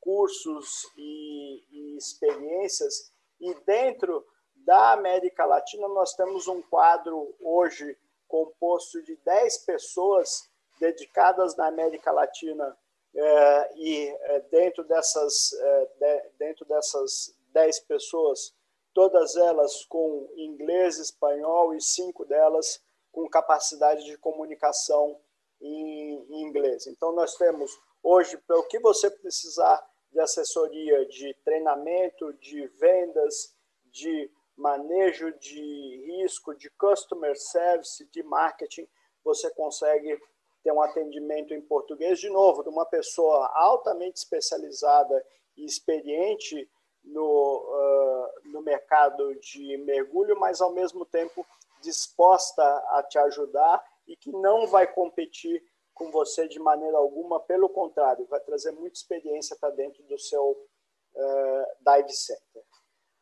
[0.00, 3.12] cursos e, e experiências.
[3.40, 4.24] E dentro
[4.54, 7.96] da América Latina, nós temos um quadro hoje
[8.28, 12.76] composto de 10 pessoas dedicadas na América Latina
[13.14, 18.54] é, e é, dentro dessas é, de, dentro dessas 10 pessoas,
[18.92, 22.82] todas elas com inglês, espanhol e cinco delas
[23.12, 25.20] com capacidade de comunicação
[25.60, 26.86] em, em inglês.
[26.86, 27.70] Então, nós temos
[28.02, 36.04] hoje, para o que você precisar de assessoria, de treinamento, de vendas, de manejo de
[36.06, 38.86] risco, de customer service, de marketing,
[39.24, 40.18] você consegue
[40.62, 45.24] ter um atendimento em português, de novo, de uma pessoa altamente especializada
[45.56, 46.68] e experiente
[47.04, 51.46] no, uh, no mercado de mergulho, mas ao mesmo tempo
[51.80, 55.62] disposta a te ajudar e que não vai competir
[55.94, 60.50] com você de maneira alguma, pelo contrário, vai trazer muita experiência para dentro do seu
[60.50, 62.62] uh, dive center.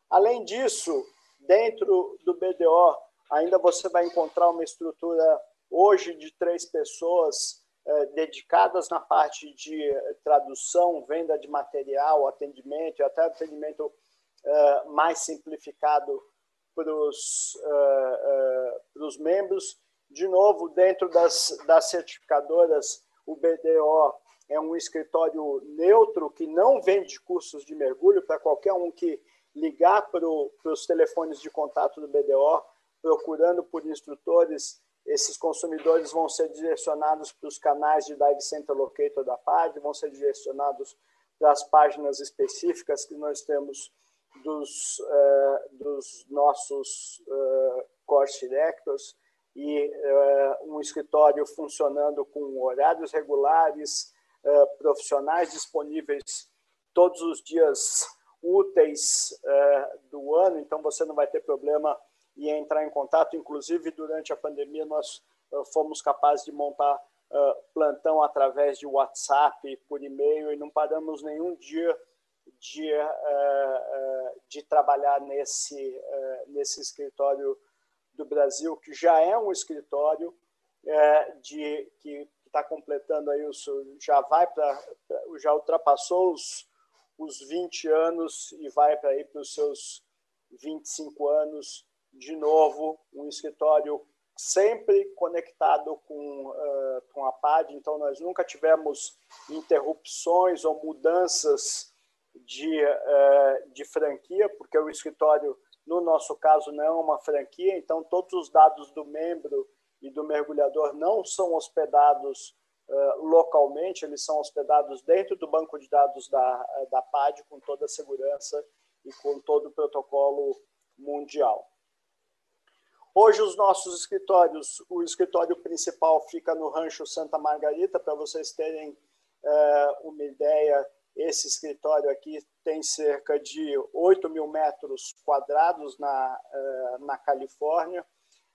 [0.09, 1.05] Além disso,
[1.41, 2.97] dentro do BDO,
[3.31, 7.58] ainda você vai encontrar uma estrutura hoje de três pessoas
[8.15, 16.23] dedicadas na parte de tradução, venda de material, atendimento e até atendimento uh, mais simplificado
[16.75, 17.59] para os
[19.19, 19.81] membros.
[20.11, 24.15] De novo, dentro das, das certificadoras, o BDO
[24.49, 28.25] é um escritório neutro que não vende cursos de mergulho.
[28.27, 29.21] Para qualquer um que
[29.55, 32.63] ligar para os telefones de contato do BDO,
[33.03, 39.25] procurando por instrutores, esses consumidores vão ser direcionados para os canais de Dive Center Locator
[39.25, 40.97] da PAD, vão ser direcionados
[41.39, 43.93] para as páginas específicas que nós temos
[44.43, 49.17] dos, uh, dos nossos uh, course directors,
[49.57, 56.23] e uh, um escritório funcionando com horários regulares, uh, profissionais disponíveis
[56.95, 58.07] todos os dias
[58.41, 59.31] úteis
[60.13, 61.99] do ano, então você não vai ter problema
[62.47, 63.37] em entrar em contato.
[63.37, 65.23] Inclusive, durante a pandemia, nós
[65.73, 67.01] fomos capazes de montar
[67.75, 71.99] plantão através de WhatsApp, por e-mail, e não paramos nenhum dia
[72.59, 72.91] de,
[74.49, 76.01] de trabalhar nesse,
[76.47, 77.59] nesse escritório
[78.15, 80.35] do Brasil, que já é um escritório
[81.43, 83.53] de que está completando aí, o,
[84.01, 84.85] já vai para,
[85.39, 86.67] já ultrapassou os,
[87.19, 90.03] os 20 anos e vai para aí para os seus
[90.51, 91.87] 25 anos
[92.19, 94.05] de novo, um escritório
[94.37, 99.19] sempre conectado com, uh, com a PAD, então nós nunca tivemos
[99.51, 101.93] interrupções ou mudanças
[102.35, 105.57] de, uh, de franquia, porque o escritório
[105.89, 109.67] no nosso caso, não é uma franquia, então todos os dados do membro
[110.03, 112.55] e do mergulhador não são hospedados
[112.89, 117.87] uh, localmente, eles são hospedados dentro do banco de dados da, da PAD, com toda
[117.87, 118.63] a segurança
[119.05, 120.61] e com todo o protocolo
[120.99, 121.67] mundial.
[123.21, 128.91] Hoje, os nossos escritórios, o escritório principal fica no Rancho Santa Margarita, para vocês terem
[128.91, 136.99] uh, uma ideia esse escritório aqui tem cerca de 8 mil metros quadrados na, eh,
[137.01, 138.07] na Califórnia.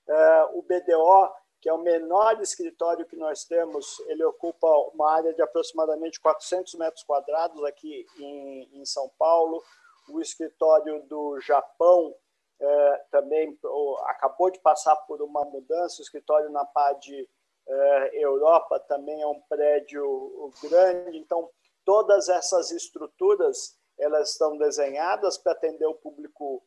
[0.08, 5.34] Eh, o BDO, que é o menor escritório que nós temos, ele ocupa uma área
[5.34, 9.62] de aproximadamente 400 metros quadrados aqui em, em São Paulo.
[10.08, 12.16] O escritório do Japão
[12.64, 13.58] eh, também
[14.08, 16.00] acabou de passar por uma mudança.
[16.00, 17.30] O escritório na PAD
[18.12, 21.18] Europa também é um prédio grande.
[21.18, 21.50] Então,
[21.86, 26.64] Todas essas estruturas elas estão desenhadas para atender o público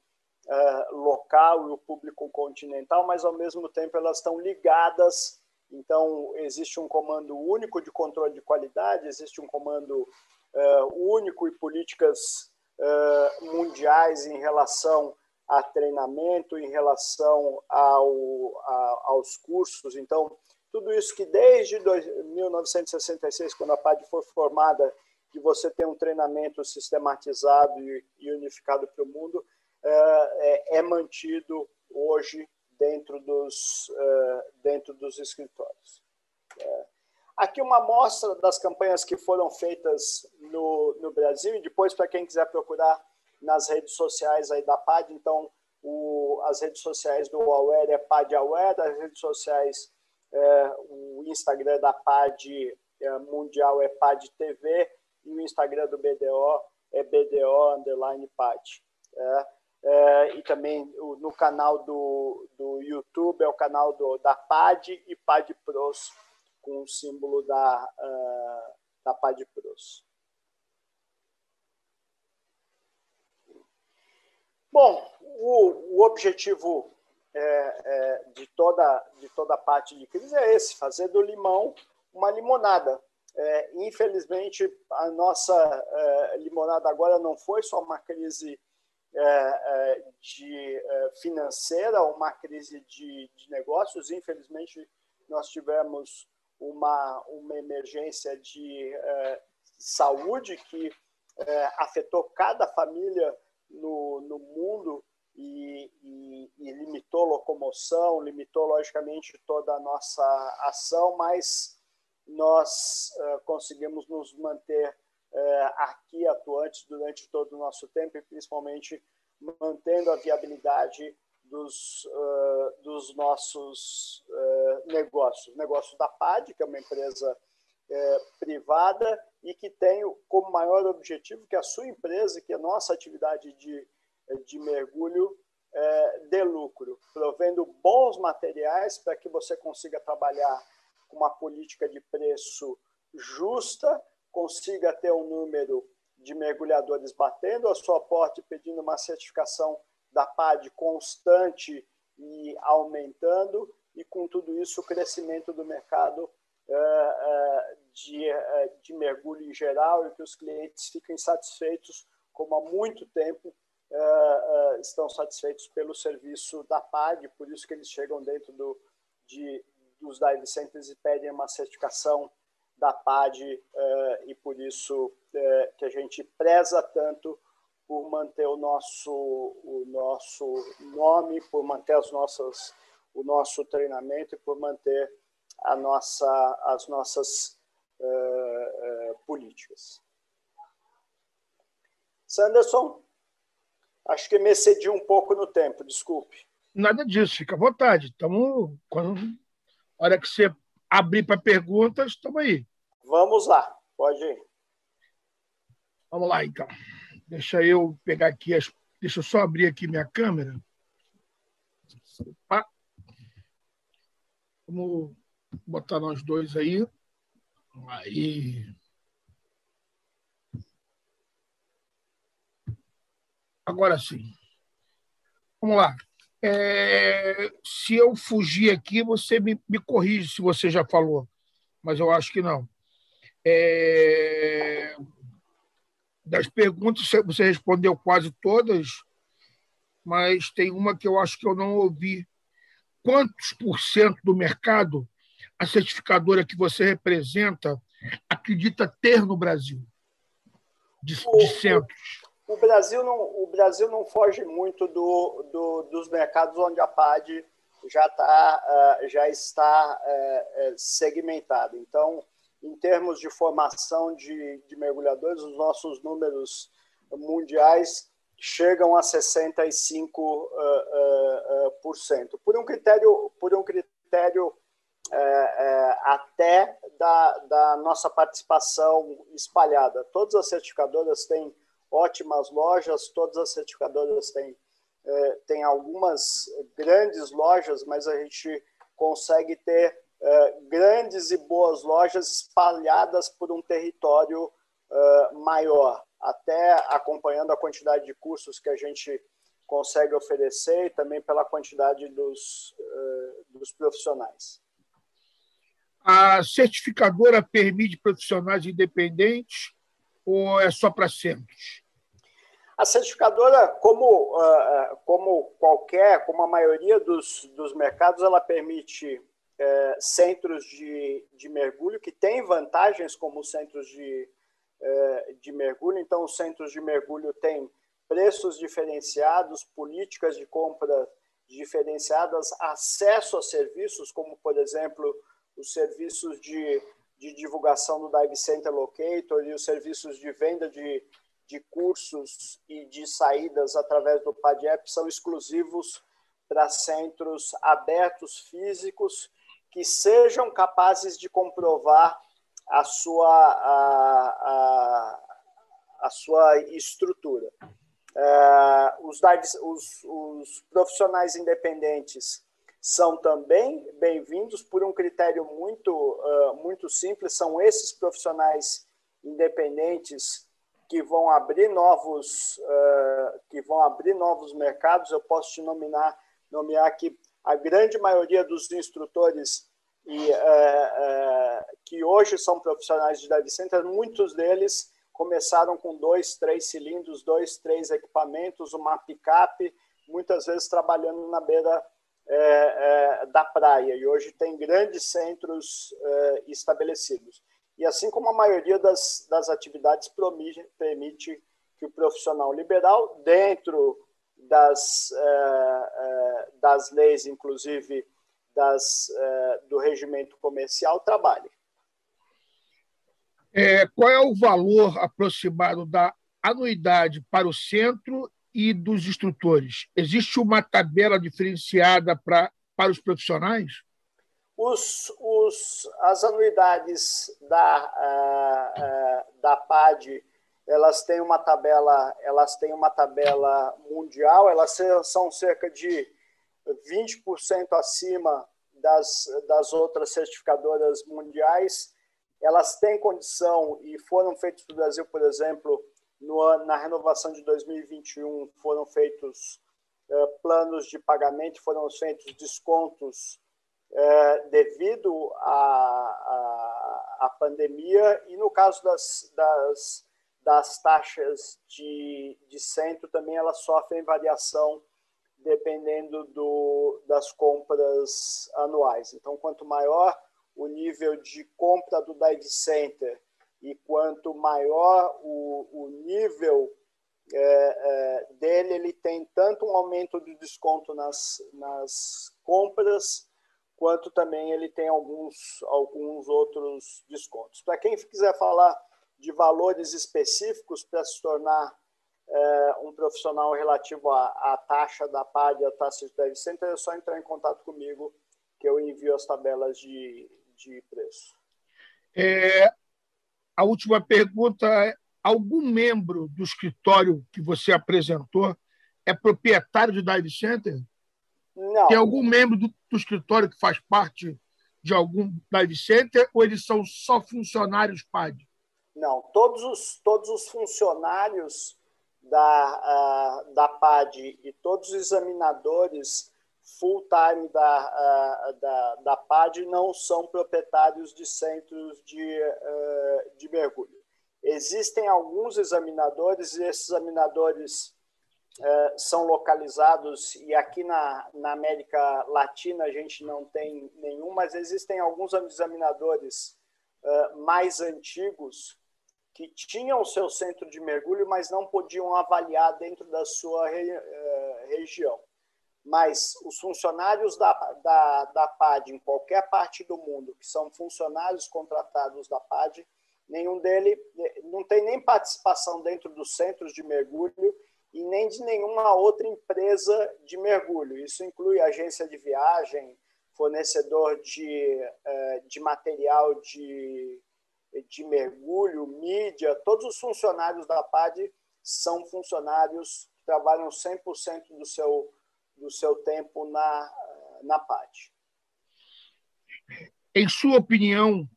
[0.47, 5.40] uh, local e o público continental, mas ao mesmo tempo elas estão ligadas.
[5.70, 11.53] Então existe um comando único de controle de qualidade, existe um comando uh, único e
[11.53, 12.55] políticas
[13.40, 15.16] mundiais em relação
[15.49, 19.97] a treinamento, em relação ao, a, aos cursos.
[19.97, 20.36] Então,
[20.72, 24.92] tudo isso que desde 1966, quando a PAD foi formada,
[25.30, 27.78] que você tem um treinamento sistematizado
[28.18, 29.44] e unificado para o mundo,
[29.82, 33.90] é, é, mantido hoje dentro dos,
[34.62, 36.03] dentro dos escritórios.
[36.59, 36.86] É.
[37.36, 42.24] Aqui uma amostra das campanhas que foram feitas no, no Brasil e depois, para quem
[42.24, 42.99] quiser procurar
[43.41, 45.51] nas redes sociais aí da PAD, então
[45.82, 49.93] o, as redes sociais do Aware é PAD Aware, as redes sociais,
[50.32, 54.91] é, o Instagram da PAD é, Mundial é PAD TV
[55.24, 56.61] e o Instagram do BDO
[56.93, 58.82] é BDO underline PAD.
[59.14, 59.47] É,
[59.84, 64.93] é, e também o, no canal do, do YouTube é o canal do, da PAD
[65.07, 66.11] e PAD Pros
[66.62, 68.74] com o símbolo da, uh,
[69.05, 70.06] da PAD Pros.
[74.77, 76.95] Bom, o, o objetivo
[77.33, 81.74] é, é, de, toda, de toda parte de crise é esse: fazer do limão
[82.12, 83.01] uma limonada.
[83.35, 88.61] É, infelizmente, a nossa é, limonada agora não foi só uma crise
[89.14, 90.83] é, é, de
[91.22, 94.11] financeira, uma crise de, de negócios.
[94.11, 94.87] Infelizmente,
[95.27, 96.29] nós tivemos
[96.61, 98.93] uma, uma emergência de
[99.79, 100.93] saúde que
[101.79, 103.35] afetou cada família
[103.77, 105.05] no, no mundo
[105.37, 110.24] e, e, e, limitou locomoção, limitou logicamente toda a nossa
[110.62, 111.77] ação, mas
[112.27, 114.89] nós uh, conseguimos nos manter
[115.33, 119.03] uh, aqui atuantes durante todo o nosso tempo e principalmente
[119.61, 124.24] mantendo a viabilidade dos, uh, dos nossos
[124.87, 125.55] negócios.
[125.55, 127.37] O negócio da PAD, que é uma empresa
[128.41, 133.53] privada, e que tem como maior objetivo que a sua empresa, que a nossa atividade
[133.53, 133.88] de,
[134.44, 135.38] de mergulho,
[135.72, 140.61] é, dê lucro, provendo bons materiais para que você consiga trabalhar
[141.07, 142.76] com uma política de preço
[143.14, 145.88] justa, consiga ter um número
[146.18, 149.78] de mergulhadores batendo a sua porta e pedindo uma certificação
[150.11, 151.86] da PAD constante
[152.18, 156.28] e aumentando, e com tudo isso o crescimento do mercado
[156.68, 162.55] é, é, de, é, de mergulho em geral e que os clientes fiquem satisfeitos, como
[162.55, 163.55] há muito tempo
[164.80, 168.76] estão satisfeitos pelo serviço da PAD, por isso que eles chegam dentro do,
[169.26, 169.64] de,
[170.01, 172.28] dos dive centers e pedem uma certificação
[172.76, 173.40] da PAD
[174.26, 175.12] e por isso
[175.78, 177.38] que a gente preza tanto
[177.86, 180.44] por manter o nosso, o nosso
[180.92, 182.74] nome, por manter as nossas,
[183.14, 185.12] o nosso treinamento e por manter
[185.62, 187.56] a nossa, as nossas
[188.01, 190.03] uh, políticas.
[192.26, 193.03] Sanderson,
[194.09, 196.47] acho que me excedi um pouco no tempo, desculpe.
[196.74, 198.09] Nada disso, fica à vontade.
[198.09, 199.38] Estamos, quando,
[199.99, 200.55] hora que você
[200.90, 202.66] abrir para perguntas, estamos aí.
[203.05, 204.47] Vamos lá, pode ir.
[206.11, 206.66] Vamos lá, então.
[207.26, 208.72] Deixa eu pegar aqui as.
[209.01, 210.55] Deixa eu só abrir aqui minha câmera.
[212.20, 212.66] Opa.
[214.66, 215.14] Vamos
[215.66, 216.86] botar nós dois aí.
[217.89, 218.64] Aí.
[223.64, 224.33] Agora sim.
[225.61, 225.97] Vamos lá.
[226.43, 231.29] É, se eu fugir aqui, você me, me corrige se você já falou,
[231.83, 232.68] mas eu acho que não.
[233.45, 234.97] É,
[236.24, 238.89] das perguntas, você respondeu quase todas,
[240.05, 242.27] mas tem uma que eu acho que eu não ouvi.
[243.03, 245.09] Quantos por cento do mercado
[245.59, 247.81] a certificadora que você representa
[248.29, 249.81] acredita ter no Brasil
[251.03, 252.23] de, de centros?
[252.47, 256.87] O, o, Brasil não, o Brasil não foge muito do, do dos mercados onde a
[256.87, 257.45] PAD
[257.89, 261.77] já, tá, uh, já está uh, segmentada.
[261.77, 262.23] Então,
[262.63, 266.71] em termos de formação de, de mergulhadores, os nossos números
[267.13, 270.11] mundiais chegam a 65%.
[270.17, 272.41] Uh, uh, por, cento.
[272.45, 274.53] por um critério, por um critério
[276.03, 280.05] até da, da nossa participação espalhada.
[280.13, 281.55] Todas as certificadoras têm
[281.91, 284.57] ótimas lojas, todas as certificadoras têm,
[285.05, 286.47] é, têm algumas
[286.77, 288.63] grandes lojas, mas a gente
[288.97, 294.51] consegue ter é, grandes e boas lojas espalhadas por um território
[294.91, 299.23] é, maior, até acompanhando a quantidade de cursos que a gente
[299.67, 304.61] consegue oferecer e também pela quantidade dos, é, dos profissionais.
[306.09, 309.73] A certificadora permite profissionais independentes
[310.25, 311.83] ou é só para centros?
[312.79, 319.95] A certificadora, como, uh, como qualquer, como a maioria dos, dos mercados, ela permite uh,
[319.99, 324.29] centros de, de mergulho que têm vantagens como centros de,
[324.81, 325.99] uh, de mergulho.
[325.99, 327.69] Então, os centros de mergulho têm
[328.07, 331.09] preços diferenciados, políticas de compra
[331.49, 335.13] diferenciadas, acesso a serviços, como, por exemplo,
[335.57, 336.83] os serviços de,
[337.19, 341.03] de divulgação do Dive Center Locator e os serviços de venda de
[341.47, 346.03] de cursos e de saídas através do PADEP são exclusivos
[346.49, 349.31] para centros abertos físicos
[349.71, 352.21] que sejam capazes de comprovar
[352.69, 355.21] a sua, a, a,
[356.01, 357.49] a sua estrutura.
[358.17, 359.21] É, os,
[359.63, 362.45] os, os profissionais independentes
[362.87, 368.87] são também bem-vindos por um critério muito, uh, muito simples, são esses profissionais
[369.24, 370.47] independentes
[370.89, 375.11] que vão abrir novos uh, que vão abrir novos mercados.
[375.11, 376.16] Eu posso te nominar
[376.49, 379.68] nomear que a grande maioria dos instrutores
[380.07, 386.70] e uh, que hoje são profissionais de dive center, muitos deles começaram com dois, três
[386.70, 389.74] cilindros, dois, três equipamentos, uma picape,
[390.07, 391.84] muitas vezes trabalhando na beira
[393.33, 393.95] da praia.
[393.95, 395.95] E hoje tem grandes centros
[396.47, 397.43] estabelecidos.
[397.79, 401.43] E assim como a maioria das, das atividades promite, permite
[401.79, 403.97] que o profissional liberal, dentro
[404.37, 408.07] das, eh, eh, das leis, inclusive
[408.55, 411.51] das, eh, do regimento comercial, trabalhe.
[413.53, 419.87] É, qual é o valor aproximado da anuidade para o centro e dos instrutores?
[419.95, 423.83] Existe uma tabela diferenciada pra, para os profissionais?
[424.57, 430.25] Os, os, as anuidades da, uh, uh, da PAD
[430.67, 436.09] elas têm uma tabela elas têm uma tabela mundial elas são cerca de
[436.67, 441.95] 20% acima das, das outras certificadoras mundiais
[442.43, 445.85] elas têm condição e foram feitos no Brasil por exemplo
[446.21, 449.61] no, na renovação de 2021 foram feitos
[450.09, 453.41] uh, planos de pagamento foram feitos descontos
[453.93, 460.07] é, devido à, pandemia, e no caso das, das,
[460.43, 464.83] das taxas de, de centro, também elas sofrem variação
[465.39, 469.12] dependendo do, das compras anuais.
[469.14, 470.17] Então, quanto maior
[470.57, 473.21] o nível de compra do dive center
[473.63, 476.71] e quanto maior o, o nível
[477.33, 483.29] é, é, dele, ele tem tanto um aumento de desconto nas, nas compras,
[483.77, 487.63] quanto também ele tem alguns, alguns outros descontos.
[487.63, 488.75] Para quem quiser falar
[489.19, 491.77] de valores específicos para se tornar
[492.29, 496.77] é, um profissional relativo à, à taxa da PAD à taxa de Dev Center, é
[496.77, 498.15] só entrar em contato comigo
[498.59, 501.37] que eu envio as tabelas de, de preço.
[502.15, 502.73] É,
[503.57, 508.57] a última pergunta é: algum membro do escritório que você apresentou
[509.05, 510.81] é proprietário de Dive Center?
[511.57, 511.89] Não.
[511.89, 514.39] Tem algum membro do, do escritório que faz parte
[514.83, 518.47] de algum dive center ou eles são só funcionários PAD?
[518.95, 521.77] Não, todos os, todos os funcionários
[522.23, 526.33] da, uh, da PAD e todos os examinadores
[526.79, 533.97] full-time da, uh, da, da PAD não são proprietários de centros de, uh, de mergulho.
[534.43, 537.95] Existem alguns examinadores, e esses examinadores
[538.61, 544.55] é, são localizados, e aqui na, na América Latina a gente não tem nenhum, mas
[544.55, 546.57] existem alguns examinadores
[547.03, 548.79] uh, mais antigos
[549.35, 554.01] que tinham seu centro de mergulho, mas não podiam avaliar dentro da sua re,
[554.69, 555.21] região.
[555.87, 561.47] Mas os funcionários da, da, da PAD em qualquer parte do mundo, que são funcionários
[561.47, 562.84] contratados da PAD,
[563.28, 563.97] nenhum dele
[564.45, 567.55] não tem nem participação dentro dos centros de mergulho
[567.93, 570.99] e nem de nenhuma outra empresa de mergulho.
[570.99, 572.99] Isso inclui agência de viagem,
[573.34, 577.22] fornecedor de, eh, de material de,
[577.89, 581.32] de mergulho, mídia, todos os funcionários da PAD
[581.62, 585.12] são funcionários que trabalham 100% do seu,
[585.57, 586.93] do seu tempo na,
[587.43, 588.13] na PAD.
[590.15, 591.29] Em sua opinião,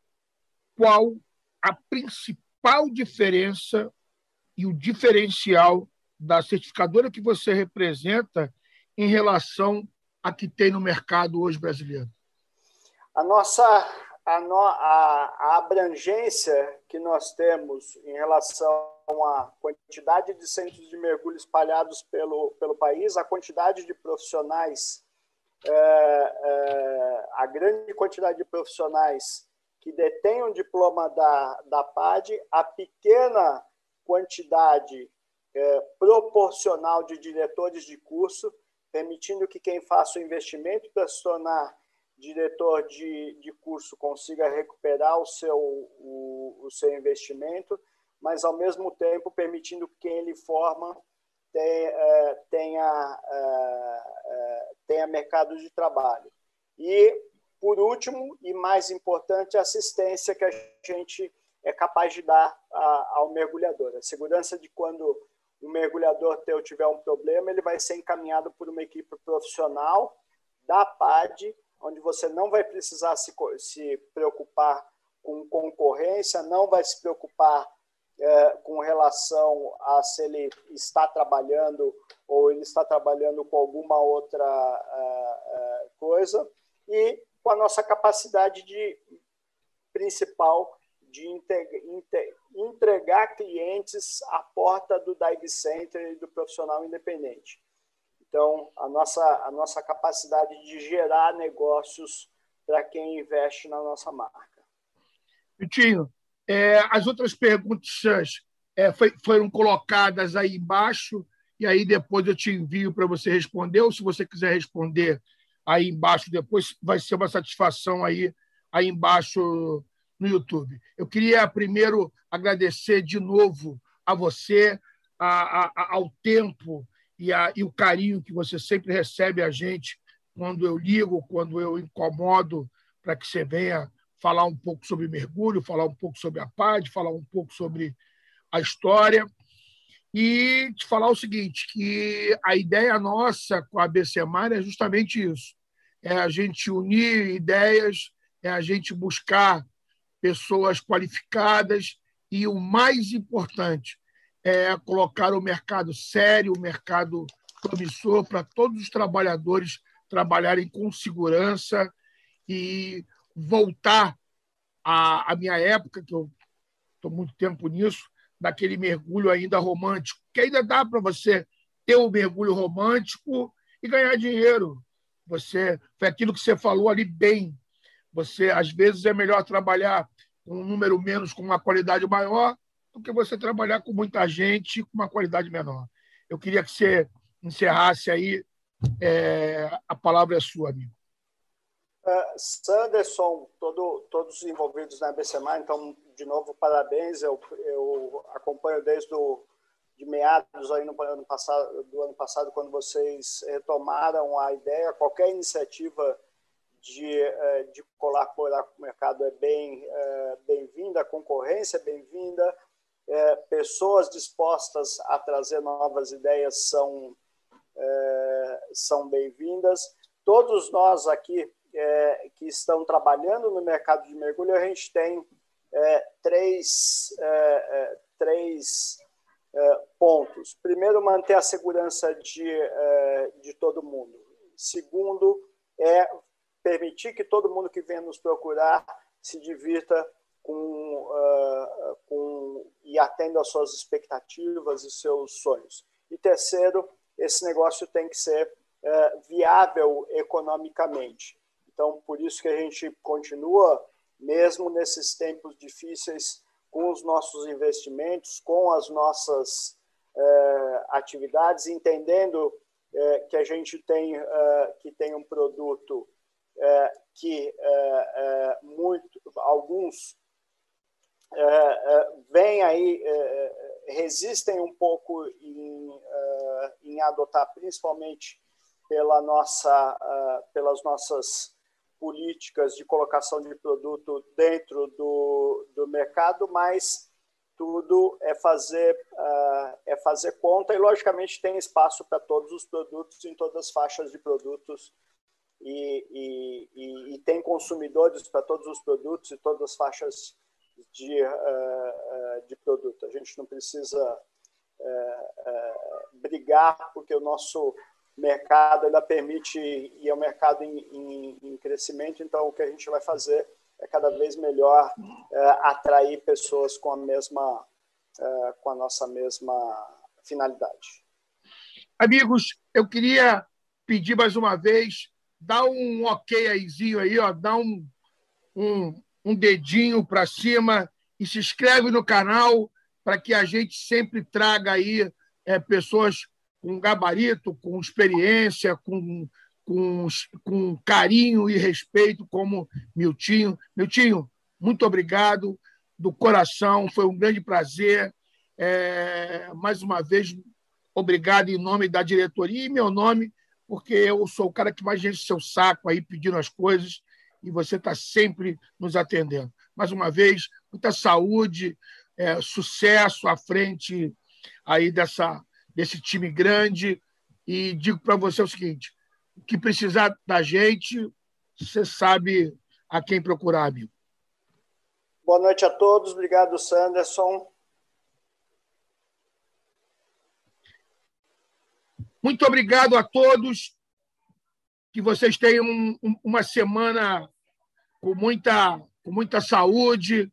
[0.76, 1.16] qual
[1.62, 3.92] a principal diferença
[4.58, 5.88] e o diferencial
[6.20, 8.54] da certificadora que você representa
[8.98, 9.88] em relação
[10.22, 12.10] a que tem no mercado hoje brasileiro?
[13.16, 13.64] A nossa
[14.26, 20.98] a, no, a, a abrangência que nós temos em relação a quantidade de centros de
[20.98, 25.04] mergulho espalhados pelo, pelo país, a quantidade de profissionais,
[25.66, 29.48] é, é, a grande quantidade de profissionais
[29.82, 33.66] que detêm um diploma da, da PAD, a pequena
[34.06, 35.10] quantidade
[35.56, 38.54] é, proporcional de diretores de curso,
[38.92, 41.78] permitindo que quem faça o investimento para se tornar
[42.18, 47.80] diretor de, de curso consiga recuperar o seu, o, o seu investimento,
[48.22, 50.96] mas, ao mesmo tempo, permitindo que quem ele forma
[51.52, 56.32] tenha, é, tenha, é, tenha mercado de trabalho.
[56.78, 57.22] E,
[57.60, 60.52] por último, e mais importante, a assistência que a
[60.86, 63.96] gente é capaz de dar ao mergulhador.
[63.96, 65.04] A segurança de quando
[65.62, 70.16] o mergulhador teu tiver um problema, ele vai ser encaminhado por uma equipe profissional
[70.64, 74.88] da PAD, onde você não vai precisar se, se preocupar
[75.22, 77.68] com concorrência, não vai se preocupar
[78.20, 81.96] é, com relação a se ele está trabalhando
[82.28, 86.50] ou ele está trabalhando com alguma outra é, é, coisa,
[86.88, 89.00] e com a nossa capacidade de
[89.94, 91.26] principal de
[92.56, 97.60] entregar clientes à porta do dive center e do profissional independente.
[98.22, 102.32] Então, a nossa, a nossa capacidade de gerar negócios
[102.66, 104.64] para quem investe na nossa marca.
[105.58, 106.12] Vitinho,
[106.50, 108.42] é, as outras perguntas
[108.76, 111.24] é, foi, foram colocadas aí embaixo,
[111.60, 115.22] e aí depois eu te envio para você responder, ou se você quiser responder
[115.64, 118.34] aí embaixo depois, vai ser uma satisfação aí,
[118.72, 119.86] aí embaixo
[120.20, 120.82] no YouTube.
[120.98, 124.80] Eu queria primeiro agradecer de novo a você,
[125.20, 126.84] a, a, ao tempo
[127.20, 130.00] e, a, e o carinho que você sempre recebe a gente
[130.36, 132.68] quando eu ligo, quando eu incomodo
[133.04, 133.88] para que você venha
[134.20, 137.96] falar um pouco sobre mergulho, falar um pouco sobre a PAD, falar um pouco sobre
[138.52, 139.26] a história.
[140.14, 145.56] E te falar o seguinte, que a ideia nossa com a BCMAR é justamente isso.
[146.02, 148.12] É a gente unir ideias,
[148.42, 149.66] é a gente buscar
[150.22, 151.98] pessoas qualificadas
[152.32, 153.98] e o mais importante
[154.44, 157.26] é colocar o mercado sério, o mercado
[157.62, 161.92] promissor para todos os trabalhadores trabalharem com segurança
[162.48, 163.06] e
[163.40, 164.18] voltar
[164.84, 166.30] à, à minha época, que eu
[166.96, 168.10] estou muito tempo nisso,
[168.40, 171.48] daquele mergulho ainda romântico, que ainda dá para você
[171.86, 174.84] ter o um mergulho romântico e ganhar dinheiro.
[175.26, 177.58] Você foi aquilo que você falou ali bem.
[178.12, 180.10] Você, às vezes, é melhor trabalhar
[180.46, 182.58] com um número menos, com uma qualidade maior,
[182.94, 185.88] do que você trabalhar com muita gente com uma qualidade menor.
[186.30, 187.08] Eu queria que você
[187.42, 188.44] encerrasse aí.
[189.02, 190.92] É, a palavra é sua, amigo.
[192.06, 197.22] Uh, Sanderson, todo, todos os envolvidos na BCMA, então, de novo, parabéns.
[197.22, 199.44] Eu, eu acompanho desde o,
[199.98, 204.94] de meados aí no ano passado, do ano passado, quando vocês retomaram a ideia.
[204.94, 206.20] Qualquer iniciativa
[206.82, 212.56] de, eh, de colaborar com o mercado é bem eh, bem-vinda, concorrência é bem-vinda,
[213.10, 217.16] é, pessoas dispostas a trazer novas ideias são,
[217.76, 219.82] é, são bem-vindas.
[220.24, 225.26] Todos nós aqui é, que estão trabalhando no mercado de mergulho, a gente tem
[226.24, 227.10] três,
[228.18, 228.98] três
[230.00, 230.58] pontos.
[230.64, 232.52] Primeiro, manter a segurança de,
[233.44, 234.18] de todo mundo.
[234.58, 235.40] Segundo,
[235.80, 236.10] é
[236.64, 238.86] permitir que todo mundo que venha nos procurar
[239.22, 240.06] se divirta
[240.44, 245.86] com, uh, com, e atenda às suas expectativas e seus sonhos.
[246.10, 248.52] E terceiro, esse negócio tem que ser
[248.84, 251.39] uh, viável economicamente.
[251.80, 253.82] Então, por isso que a gente continua,
[254.20, 259.78] mesmo nesses tempos difíceis, com os nossos investimentos, com as nossas
[260.14, 262.54] uh, atividades, entendendo
[263.30, 264.14] que a gente tem,
[264.80, 266.10] que tem um produto
[266.58, 270.18] é, que é, é, muito, alguns
[272.32, 273.04] vêm aí,
[273.90, 276.02] resistem um pouco em,
[276.82, 278.42] em adotar, principalmente
[278.90, 281.56] pela nossa, pelas nossas
[282.00, 287.10] políticas de colocação de produto dentro do, do mercado, mas
[287.58, 288.98] tudo é fazer
[289.86, 294.12] é fazer conta e logicamente tem espaço para todos os produtos em todas as faixas
[294.12, 294.94] de produtos
[295.62, 300.38] e, e, e tem consumidores para todos os produtos e todas as faixas
[300.92, 303.06] de, uh, de produto.
[303.06, 304.20] A gente não precisa
[304.80, 307.76] uh, uh, brigar, porque o nosso
[308.20, 312.68] mercado ainda permite, e é um mercado em, em, em, crescimento, então o que a
[312.68, 313.48] gente vai fazer
[313.80, 314.94] é cada vez melhor
[315.62, 317.66] atrair pessoas com a mesma
[318.20, 319.54] uh, com a nossa mesma
[320.24, 321.04] finalidade.
[321.98, 323.46] Amigos, eu queria
[323.86, 325.10] pedir mais uma vez,
[325.40, 327.86] dá um ok aízinho aí, ó, dá um,
[328.56, 330.90] um, um dedinho para cima
[331.20, 332.72] e se inscreve no canal
[333.04, 335.12] para que a gente sempre traga aí
[335.46, 336.28] é, pessoas
[336.62, 339.28] com gabarito, com experiência, com,
[339.66, 340.08] com,
[340.44, 343.58] com carinho e respeito, como Miltinho.
[343.76, 344.30] Miltinho,
[344.60, 345.60] muito obrigado
[345.98, 348.14] do coração, foi um grande prazer.
[348.58, 350.36] É, mais uma vez,
[350.94, 353.34] obrigado em nome da diretoria e meu nome,
[353.68, 357.02] porque eu sou o cara que mais enche seu saco aí pedindo as coisas
[357.42, 359.52] e você está sempre nos atendendo.
[359.76, 361.78] Mais uma vez, muita saúde,
[362.18, 364.14] é, sucesso à frente
[364.66, 365.42] aí dessa,
[365.80, 367.02] desse time grande.
[367.48, 368.94] E digo para você o seguinte:
[369.38, 371.10] o que precisar da gente,
[371.58, 372.54] você sabe
[372.90, 373.90] a quem procurar, amigo.
[375.24, 376.12] Boa noite a todos.
[376.12, 377.50] Obrigado, Sanderson.
[382.22, 383.74] Muito obrigado a todos.
[384.92, 385.64] Que vocês tenham
[386.22, 387.30] uma semana
[388.02, 390.30] com muita, com muita saúde.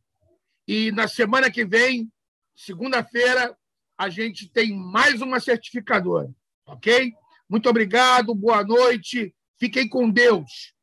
[0.67, 2.11] E na semana que vem,
[2.57, 3.57] segunda-feira,
[3.97, 6.31] a gente tem mais uma certificadora.
[6.67, 7.13] Ok?
[7.49, 9.35] Muito obrigado, boa noite.
[9.59, 10.75] Fiquem com Deus.